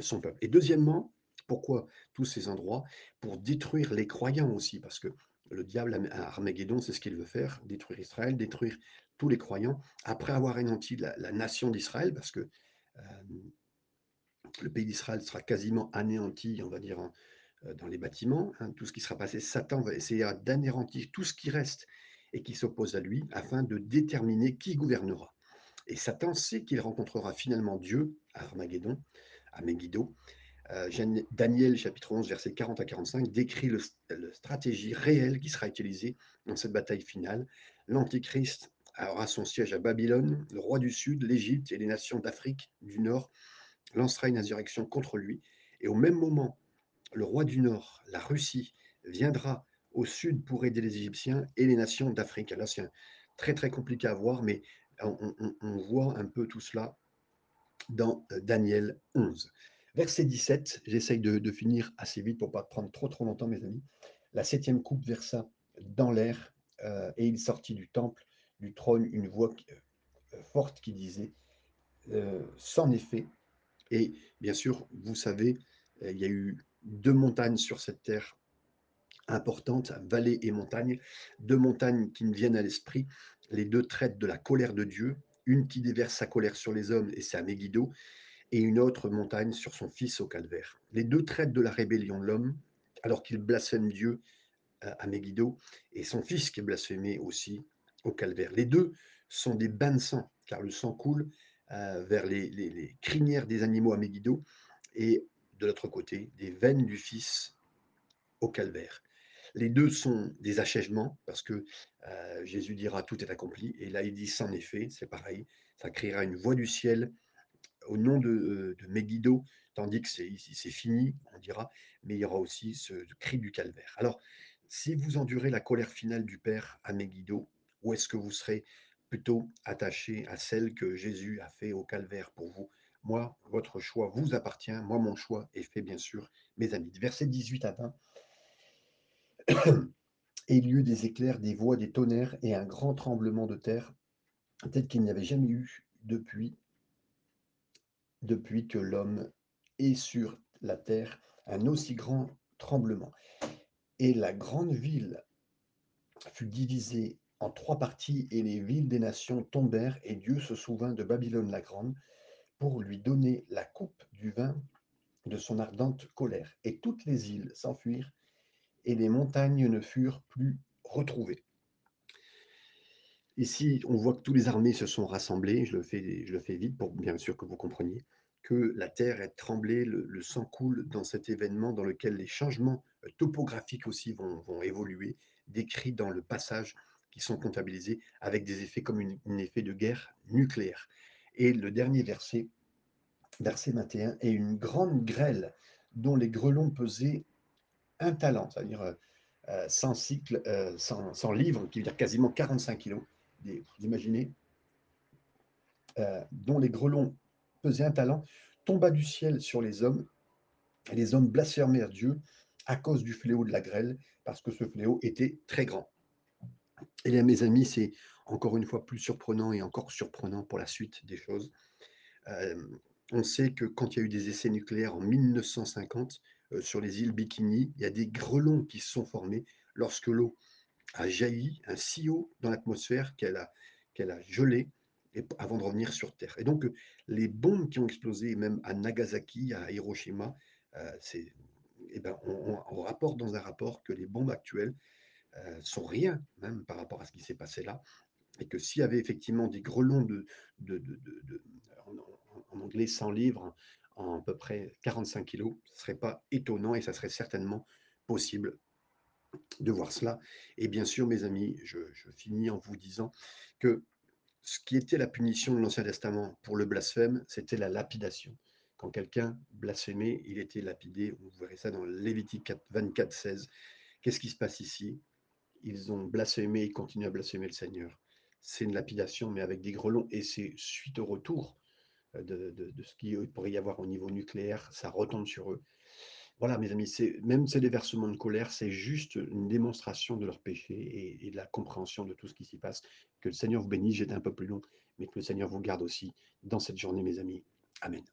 son 0.00 0.20
peuple. 0.20 0.38
Et 0.40 0.48
deuxièmement, 0.48 1.12
pourquoi 1.46 1.86
tous 2.14 2.24
ces 2.24 2.48
endroits? 2.48 2.84
Pour 3.20 3.38
détruire 3.38 3.92
les 3.92 4.06
croyants 4.06 4.52
aussi, 4.52 4.80
parce 4.80 4.98
que 4.98 5.08
le 5.50 5.64
diable 5.64 6.08
à 6.10 6.28
Armageddon, 6.28 6.80
c'est 6.80 6.92
ce 6.92 7.00
qu'il 7.00 7.16
veut 7.16 7.26
faire, 7.26 7.60
détruire 7.66 8.00
Israël, 8.00 8.36
détruire 8.36 8.76
tous 9.18 9.28
les 9.28 9.38
croyants, 9.38 9.80
après 10.04 10.32
avoir 10.32 10.56
anéanti 10.56 10.96
la, 10.96 11.32
nation 11.32 11.70
d'Israël, 11.70 12.12
parce 12.14 12.30
que 12.30 12.48
euh, 12.98 13.02
le 14.62 14.70
pays 14.70 14.86
d'Israël 14.86 15.20
sera 15.20 15.40
quasiment 15.42 15.90
anéanti, 15.92 16.60
on 16.64 16.68
va 16.68 16.80
dire, 16.80 16.98
euh, 17.66 17.74
dans 17.74 17.86
les 17.86 17.98
bâtiments, 17.98 18.52
hein, 18.60 18.72
tout 18.72 18.86
ce 18.86 18.92
qui 18.92 19.00
sera 19.00 19.16
passé, 19.16 19.40
Satan 19.40 19.80
va 19.82 19.94
essayer 19.94 20.26
d'anéantir 20.42 21.06
tout 21.12 21.24
ce 21.24 21.34
qui 21.34 21.50
reste 21.50 21.86
et 22.32 22.42
qui 22.42 22.54
s'oppose 22.54 22.96
à 22.96 23.00
lui, 23.00 23.24
afin 23.32 23.62
de 23.62 23.78
déterminer 23.78 24.56
qui 24.56 24.74
gouvernera. 24.74 25.32
Et 25.86 25.96
Satan 25.96 26.34
sait 26.34 26.64
qu'il 26.64 26.80
rencontrera 26.80 27.32
finalement 27.32 27.76
Dieu 27.76 28.18
à 28.34 28.44
Armageddon, 28.44 29.00
à 29.54 29.62
Megiddo. 29.62 30.14
Euh, 30.70 30.88
Daniel 31.30 31.76
chapitre 31.76 32.12
11 32.12 32.28
verset 32.28 32.54
40 32.54 32.80
à 32.80 32.84
45 32.84 33.30
décrit 33.30 33.68
la 33.68 34.32
stratégie 34.32 34.94
réelle 34.94 35.38
qui 35.38 35.50
sera 35.50 35.68
utilisée 35.68 36.16
dans 36.46 36.56
cette 36.56 36.72
bataille 36.72 37.02
finale. 37.02 37.46
L'Antichrist 37.86 38.72
aura 38.98 39.26
son 39.26 39.44
siège 39.44 39.72
à 39.72 39.78
Babylone, 39.78 40.46
le 40.50 40.60
roi 40.60 40.78
du 40.78 40.90
Sud, 40.90 41.22
l'Égypte 41.22 41.72
et 41.72 41.78
les 41.78 41.86
nations 41.86 42.18
d'Afrique 42.18 42.70
du 42.80 42.98
Nord 43.00 43.30
lancera 43.94 44.28
une 44.28 44.38
insurrection 44.38 44.86
contre 44.86 45.18
lui. 45.18 45.42
Et 45.80 45.88
au 45.88 45.94
même 45.94 46.14
moment, 46.14 46.58
le 47.12 47.24
roi 47.24 47.44
du 47.44 47.60
Nord, 47.60 48.02
la 48.10 48.20
Russie, 48.20 48.74
viendra 49.04 49.66
au 49.92 50.04
sud 50.04 50.44
pour 50.44 50.64
aider 50.64 50.80
les 50.80 50.96
Égyptiens 50.96 51.46
et 51.56 51.66
les 51.66 51.76
nations 51.76 52.10
d'Afrique. 52.10 52.50
Là, 52.50 52.66
c'est 52.66 52.88
très 53.36 53.54
très 53.54 53.70
compliqué 53.70 54.06
à 54.06 54.14
voir, 54.14 54.42
mais 54.42 54.62
on, 55.00 55.76
voit 55.88 56.18
un 56.18 56.26
peu 56.26 56.46
tout 56.46 56.60
cela 56.60 56.96
dans 57.88 58.26
euh, 58.32 58.40
Daniel 58.40 58.98
11. 59.14 59.50
Verset 59.94 60.24
17, 60.24 60.82
j'essaye 60.86 61.20
de, 61.20 61.52
finir 61.52 61.92
assez 61.98 62.20
vite 62.20 62.38
pour 62.38 62.48
ne 62.48 62.52
pas 62.52 62.64
prendre 62.64 62.90
trop 62.90 63.08
trop 63.08 63.24
longtemps, 63.24 63.46
mes 63.46 63.62
amis. 63.64 63.82
La 64.32 64.42
septième 64.42 64.82
coupe 64.82 65.04
versa 65.04 65.48
dans 65.80 66.10
l'air 66.10 66.52
euh, 66.82 67.12
et 67.16 67.28
il 67.28 67.38
sortit 67.38 67.74
du 67.74 67.88
temple, 67.88 68.24
du 68.58 68.74
trône, 68.74 69.04
une 69.12 69.28
voix 69.28 69.54
euh, 69.70 70.42
forte 70.42 70.80
qui 70.80 70.92
disait 70.92 71.32
Sans 72.56 72.90
effet. 72.90 73.26
Et 73.92 74.14
bien 74.40 74.54
sûr, 74.54 74.88
vous 74.90 75.14
savez, 75.14 75.58
il 76.02 76.18
y 76.18 76.24
a 76.24 76.28
eu 76.28 76.58
deux 76.82 77.12
montagnes 77.12 77.56
sur 77.56 77.80
cette 77.80 78.02
terre 78.02 78.36
importantes, 79.28 79.92
vallée 80.02 80.38
et 80.42 80.50
montagne, 80.50 80.98
deux 81.38 81.56
montagnes 81.56 82.10
qui 82.10 82.24
me 82.24 82.34
viennent 82.34 82.56
à 82.56 82.62
l'esprit, 82.62 83.06
les 83.50 83.64
deux 83.64 83.82
traitent 83.82 84.18
de 84.18 84.26
la 84.26 84.38
colère 84.38 84.74
de 84.74 84.84
Dieu, 84.84 85.16
une 85.46 85.66
qui 85.66 85.80
déverse 85.80 86.14
sa 86.14 86.26
colère 86.26 86.56
sur 86.56 86.72
les 86.72 86.90
hommes, 86.90 87.10
et 87.14 87.22
c'est 87.22 87.36
à 87.36 87.44
et 88.52 88.58
une 88.58 88.78
autre 88.78 89.08
montagne 89.08 89.52
sur 89.52 89.74
son 89.74 89.90
fils 89.90 90.20
au 90.20 90.28
calvaire. 90.28 90.80
Les 90.92 91.04
deux 91.04 91.24
traitent 91.24 91.52
de 91.52 91.60
la 91.60 91.70
rébellion 91.70 92.20
de 92.20 92.24
l'homme, 92.24 92.56
alors 93.02 93.22
qu'il 93.22 93.38
blasphème 93.38 93.90
Dieu 93.90 94.20
euh, 94.84 94.94
à 94.98 95.06
Megiddo, 95.06 95.58
et 95.92 96.04
son 96.04 96.22
fils 96.22 96.50
qui 96.50 96.60
est 96.60 96.62
blasphémé 96.62 97.18
aussi 97.18 97.64
au 98.04 98.12
calvaire. 98.12 98.52
Les 98.52 98.64
deux 98.64 98.92
sont 99.28 99.54
des 99.54 99.68
bains 99.68 99.94
de 99.94 99.98
sang, 99.98 100.30
car 100.46 100.62
le 100.62 100.70
sang 100.70 100.92
coule 100.92 101.28
euh, 101.72 102.04
vers 102.04 102.26
les, 102.26 102.48
les 102.48 102.96
crinières 103.00 103.46
des 103.46 103.62
animaux 103.62 103.92
à 103.92 103.96
Megiddo, 103.96 104.44
et 104.94 105.26
de 105.58 105.66
l'autre 105.66 105.88
côté, 105.88 106.30
des 106.36 106.50
veines 106.50 106.84
du 106.84 106.96
fils 106.96 107.56
au 108.40 108.48
calvaire. 108.48 109.02
Les 109.54 109.68
deux 109.68 109.90
sont 109.90 110.34
des 110.40 110.60
achèvements, 110.60 111.18
parce 111.26 111.42
que 111.42 111.64
Jésus 112.44 112.74
dira 112.74 113.02
tout 113.02 113.22
est 113.22 113.30
accompli. 113.30 113.74
Et 113.78 113.88
là, 113.90 114.02
il 114.02 114.14
dit 114.14 114.26
c'en 114.26 114.52
est 114.52 114.60
fait, 114.60 114.90
c'est 114.90 115.06
pareil. 115.06 115.46
Ça 115.76 115.90
créera 115.90 116.24
une 116.24 116.36
voix 116.36 116.54
du 116.54 116.66
ciel 116.66 117.12
au 117.86 117.96
nom 117.96 118.18
de, 118.18 118.76
de 118.78 118.86
Megiddo, 118.88 119.44
tandis 119.74 120.00
que 120.00 120.08
c'est 120.08 120.70
fini, 120.70 121.14
on 121.34 121.38
dira, 121.38 121.70
mais 122.02 122.14
il 122.14 122.18
y 122.20 122.24
aura 122.24 122.38
aussi 122.38 122.74
ce 122.74 122.94
cri 123.20 123.38
du 123.38 123.50
calvaire. 123.52 123.94
Alors, 123.98 124.20
Si 124.68 124.94
vous 124.94 125.16
endurez 125.18 125.50
la 125.50 125.60
colère 125.60 125.90
finale 125.90 126.24
du 126.24 126.38
Père 126.38 126.80
à 126.84 126.92
Megiddo, 126.92 127.48
ou 127.82 127.94
est-ce 127.94 128.08
que 128.08 128.16
vous 128.16 128.30
serez 128.30 128.64
plutôt 129.08 129.50
attaché 129.64 130.26
à 130.28 130.36
celle 130.36 130.74
que 130.74 130.96
Jésus 130.96 131.40
a 131.40 131.48
fait 131.50 131.72
au 131.72 131.84
calvaire 131.84 132.30
pour 132.32 132.50
vous? 132.52 132.70
Moi, 133.02 133.38
votre 133.44 133.78
choix 133.80 134.10
vous 134.14 134.34
appartient. 134.34 134.72
Moi, 134.72 134.98
mon 134.98 135.14
choix 135.16 135.48
est 135.54 135.62
fait, 135.62 135.82
bien 135.82 135.98
sûr, 135.98 136.30
mes 136.56 136.74
amis. 136.74 136.92
Versets 136.98 137.26
18 137.26 137.64
à 137.66 137.72
20. 137.72 137.94
Et 139.48 140.56
il 140.56 140.66
y 140.66 140.70
eut 140.70 140.82
des 140.82 141.06
éclairs, 141.06 141.40
des 141.40 141.54
voix, 141.54 141.76
des 141.76 141.90
tonnerres 141.90 142.36
et 142.42 142.54
un 142.54 142.66
grand 142.66 142.94
tremblement 142.94 143.46
de 143.46 143.56
terre, 143.56 143.94
tel 144.72 144.86
qu'il 144.86 145.02
n'y 145.02 145.10
avait 145.10 145.24
jamais 145.24 145.48
eu 145.48 145.84
depuis, 146.02 146.58
depuis 148.22 148.66
que 148.66 148.78
l'homme 148.78 149.30
est 149.78 149.94
sur 149.94 150.38
la 150.60 150.76
terre, 150.76 151.20
un 151.46 151.66
aussi 151.66 151.94
grand 151.94 152.30
tremblement. 152.58 153.12
Et 153.98 154.14
la 154.14 154.32
grande 154.32 154.72
ville 154.72 155.24
fut 156.32 156.46
divisée 156.46 157.18
en 157.40 157.50
trois 157.50 157.78
parties, 157.78 158.28
et 158.30 158.42
les 158.42 158.60
villes 158.60 158.88
des 158.88 158.98
nations 158.98 159.44
tombèrent, 159.44 159.98
et 160.04 160.16
Dieu 160.16 160.40
se 160.40 160.54
souvint 160.54 160.92
de 160.92 161.04
Babylone 161.04 161.50
la 161.50 161.60
grande 161.60 161.94
pour 162.58 162.80
lui 162.80 162.98
donner 162.98 163.44
la 163.50 163.64
coupe 163.64 164.02
du 164.12 164.30
vin 164.30 164.56
de 165.26 165.36
son 165.36 165.58
ardente 165.58 166.06
colère. 166.14 166.54
Et 166.64 166.78
toutes 166.78 167.04
les 167.04 167.32
îles 167.32 167.52
s'enfuirent, 167.54 168.12
et 168.84 168.94
les 168.94 169.08
montagnes 169.08 169.68
ne 169.68 169.80
furent 169.80 170.22
plus 170.28 170.58
retrouvées. 170.84 171.44
Ici, 173.36 173.82
on 173.88 173.96
voit 173.96 174.14
que 174.14 174.20
toutes 174.20 174.36
les 174.36 174.46
armées 174.46 174.72
se 174.72 174.86
sont 174.86 175.06
rassemblées, 175.06 175.64
je 175.64 175.76
le 175.76 175.82
fais, 175.82 176.56
vite 176.56 176.78
pour 176.78 176.92
bien 176.92 177.18
sûr 177.18 177.36
que 177.36 177.44
vous 177.44 177.56
compreniez, 177.56 178.04
que 178.42 178.72
la 178.76 178.88
terre 178.88 179.20
est 179.20 179.34
tremblée, 179.36 179.84
le, 179.84 180.22
sang 180.22 180.44
coule 180.44 180.86
dans 180.88 181.02
cet 181.02 181.28
événement 181.28 181.72
dans 181.72 181.82
lequel 181.82 182.14
les 182.14 182.28
changements 182.28 182.84
euh, 183.04 183.08
topographiques 183.18 183.88
aussi 183.88 184.12
vont, 184.12 184.62
évoluer, 184.62 185.16
décrits 185.48 185.92
dans 185.92 186.10
le 186.10 186.22
passage 186.22 186.76
qui 187.10 187.20
sont 187.20 187.36
comptabilisés 187.36 188.00
avec 188.20 188.44
des 188.44 188.62
effets 188.62 188.82
comme 188.82 189.00
un 189.00 189.38
effet 189.38 189.62
de 189.62 189.72
guerre 189.72 190.14
nucléaire. 190.28 190.88
Et 191.34 191.52
le 191.52 191.72
dernier 191.72 192.04
verset, 192.04 192.46
verset 193.40 193.72
21, 193.72 194.16
est 194.20 194.30
une 194.30 194.56
grande 194.56 195.04
grêle 195.04 195.54
dont 195.94 196.14
les 196.14 196.28
grelons 196.28 196.70
pesaient 196.70 197.24
talent, 198.12 198.50
c'est-à-dire 198.50 198.82
euh, 198.82 198.92
euh, 199.48 199.68
100 199.68 199.94
cycles, 199.94 200.42
euh, 200.46 200.76
100, 200.78 201.14
100 201.14 201.32
livres, 201.32 201.66
qui 201.66 201.80
veut 201.80 201.84
dire 201.84 201.96
quasiment 201.96 202.30
45 202.30 202.78
kilos. 202.78 203.02
Vous 203.44 203.84
imaginez, 203.84 204.32
euh, 205.98 206.22
dont 206.32 206.58
les 206.58 206.70
grelons 206.70 207.14
pesaient 207.60 207.84
un 207.84 207.90
talent, 207.90 208.24
tomba 208.64 208.90
du 208.90 209.02
ciel 209.02 209.40
sur 209.40 209.60
les 209.60 209.82
hommes, 209.82 210.06
et 210.90 210.96
les 210.96 211.14
hommes 211.14 211.28
blasphémèrent 211.28 211.88
Dieu 211.88 212.20
à 212.66 212.76
cause 212.76 213.04
du 213.04 213.12
fléau 213.12 213.44
de 213.44 213.52
la 213.52 213.60
grêle, 213.60 213.98
parce 214.24 214.40
que 214.40 214.50
ce 214.50 214.64
fléau 214.64 214.98
était 215.02 215.38
très 215.46 215.66
grand. 215.66 215.90
Et 217.04 217.10
là, 217.10 217.22
mes 217.22 217.42
amis, 217.42 217.66
c'est 217.66 217.92
encore 218.26 218.56
une 218.56 218.64
fois 218.64 218.86
plus 218.86 218.98
surprenant 218.98 219.52
et 219.52 219.60
encore 219.60 219.92
surprenant 219.92 220.42
pour 220.42 220.58
la 220.58 220.66
suite 220.66 221.04
des 221.04 221.18
choses. 221.18 221.50
Euh, 222.28 222.56
on 223.12 223.22
sait 223.22 223.52
que 223.52 223.66
quand 223.66 223.94
il 223.94 223.98
y 223.98 224.02
a 224.02 224.04
eu 224.06 224.08
des 224.08 224.30
essais 224.30 224.48
nucléaires 224.48 224.94
en 224.94 225.00
1950 225.00 226.12
euh, 226.12 226.33
sur 226.60 226.80
les 226.80 227.02
îles 227.02 227.12
Bikini, 227.12 227.72
il 227.76 227.82
y 227.82 227.84
a 227.84 227.90
des 227.90 228.06
grelons 228.06 228.64
qui 228.64 228.78
se 228.80 228.90
sont 228.90 229.04
formés 229.04 229.44
lorsque 229.74 230.08
l'eau 230.08 230.36
a 230.94 231.08
jailli 231.08 231.60
un 231.66 231.76
si 231.76 232.08
haut 232.08 232.32
dans 232.40 232.50
l'atmosphère 232.50 233.16
qu'elle 233.16 233.36
a, 233.36 233.52
qu'elle 233.94 234.10
a 234.10 234.20
gelé 234.22 234.68
avant 235.38 235.58
de 235.58 235.62
revenir 235.62 235.92
sur 235.92 236.16
Terre. 236.16 236.34
Et 236.38 236.44
donc, 236.44 236.64
euh, 236.64 236.74
les 237.06 237.28
bombes 237.28 237.68
qui 237.70 237.78
ont 237.78 237.86
explosé, 237.86 238.34
même 238.34 238.60
à 238.64 238.74
Nagasaki, 238.74 239.54
à 239.54 239.70
Hiroshima, 239.70 240.36
euh, 240.76 240.90
eh 241.90 242.00
ben, 242.00 242.16
on, 242.24 242.82
rapporte 242.82 243.18
dans 243.18 243.36
un 243.36 243.40
rapport 243.40 243.82
que 243.84 243.92
les 243.92 244.06
bombes 244.06 244.30
actuelles 244.30 244.74
euh, 245.36 245.58
sont 245.62 245.84
rien, 245.84 246.20
même 246.38 246.64
par 246.64 246.76
rapport 246.76 247.00
à 247.00 247.04
ce 247.04 247.12
qui 247.12 247.22
s'est 247.22 247.34
passé 247.34 247.62
là, 247.62 247.80
et 248.40 248.46
que 248.46 248.58
s'il 248.58 248.80
y 248.80 248.82
avait 248.82 248.98
effectivement 248.98 249.46
des 249.46 249.60
grelons 249.60 250.02
de, 250.02 250.26
de, 250.58 250.78
de- 250.78 251.42
en- 251.86 252.56
en 252.56 252.60
anglais 252.60 252.86
100 252.86 253.12
livres, 253.12 253.54
en 253.96 254.18
à 254.18 254.22
peu 254.22 254.36
près 254.36 254.76
45 254.82 255.24
kilos, 255.24 255.54
ce 255.64 255.72
ne 255.72 255.78
serait 255.78 255.94
pas 255.94 256.24
étonnant 256.30 256.74
et 256.74 256.82
ça 256.82 256.92
serait 256.92 257.08
certainement 257.08 257.66
possible 258.06 258.58
de 259.60 259.72
voir 259.72 259.92
cela. 259.92 260.18
Et 260.58 260.68
bien 260.68 260.84
sûr, 260.84 261.06
mes 261.06 261.24
amis, 261.24 261.58
je, 261.64 261.78
finis 262.16 262.50
en 262.50 262.58
vous 262.58 262.76
disant 262.76 263.12
que 263.58 263.82
ce 264.42 264.58
qui 264.60 264.76
était 264.76 264.98
la 264.98 265.06
punition 265.06 265.54
de 265.54 265.60
l'Ancien 265.60 265.84
Testament 265.84 266.38
pour 266.42 266.56
le 266.56 266.64
blasphème, 266.66 267.24
c'était 267.28 267.56
la 267.56 267.68
lapidation. 267.68 268.36
Quand 268.76 268.90
quelqu'un 268.90 269.38
blasphémait, 269.52 270.22
il 270.26 270.38
était 270.38 270.60
lapidé. 270.60 271.12
Vous 271.12 271.30
verrez 271.40 271.56
ça 271.56 271.70
dans 271.70 271.84
Lévitique 271.84 272.52
24, 272.70 273.12
16. 273.12 273.48
Qu'est-ce 274.02 274.20
qui 274.20 274.28
se 274.28 274.36
passe 274.36 274.60
ici? 274.60 275.00
Ils 275.62 275.90
ont 275.90 276.04
blasphémé, 276.04 276.64
ils 276.64 276.72
continuent 276.72 277.06
à 277.06 277.10
blasphémer 277.10 277.46
le 277.46 277.52
Seigneur. 277.52 277.98
C'est 278.42 278.64
une 278.64 278.74
lapidation, 278.74 279.30
mais 279.30 279.40
avec 279.40 279.62
des 279.62 279.72
grelons. 279.72 280.06
Et 280.10 280.22
c'est 280.22 280.52
suite 280.56 280.98
au 280.98 281.06
retour 281.06 281.58
de, 282.22 282.50
de, 282.50 282.70
de 282.70 282.82
ce 282.82 282.94
qu'il 282.96 283.28
pourrait 283.30 283.50
y 283.50 283.58
avoir 283.58 283.80
au 283.80 283.86
niveau 283.86 284.10
nucléaire, 284.10 284.72
ça 284.72 284.90
retombe 284.90 285.26
sur 285.26 285.52
eux. 285.52 285.62
Voilà, 286.40 286.58
mes 286.58 286.72
amis, 286.72 286.92
même 287.22 287.46
ces 287.46 287.60
déversements 287.60 288.08
de 288.08 288.16
colère, 288.16 288.50
c'est 288.50 288.70
juste 288.70 289.14
une 289.14 289.48
démonstration 289.48 290.16
de 290.16 290.26
leur 290.26 290.40
péché 290.40 290.74
et, 290.74 291.26
et 291.26 291.30
de 291.30 291.36
la 291.36 291.46
compréhension 291.46 292.04
de 292.04 292.14
tout 292.14 292.26
ce 292.26 292.34
qui 292.34 292.44
s'y 292.44 292.58
passe. 292.58 292.82
Que 293.20 293.28
le 293.28 293.34
Seigneur 293.34 293.62
vous 293.62 293.68
bénisse, 293.68 293.96
j'étais 293.96 294.14
un 294.14 294.20
peu 294.20 294.34
plus 294.34 294.46
long, 294.46 294.60
mais 294.98 295.06
que 295.06 295.12
le 295.16 295.22
Seigneur 295.22 295.48
vous 295.48 295.60
garde 295.60 295.82
aussi 295.82 296.12
dans 296.42 296.58
cette 296.58 296.78
journée, 296.78 297.02
mes 297.02 297.18
amis. 297.18 297.44
Amen. 297.80 298.04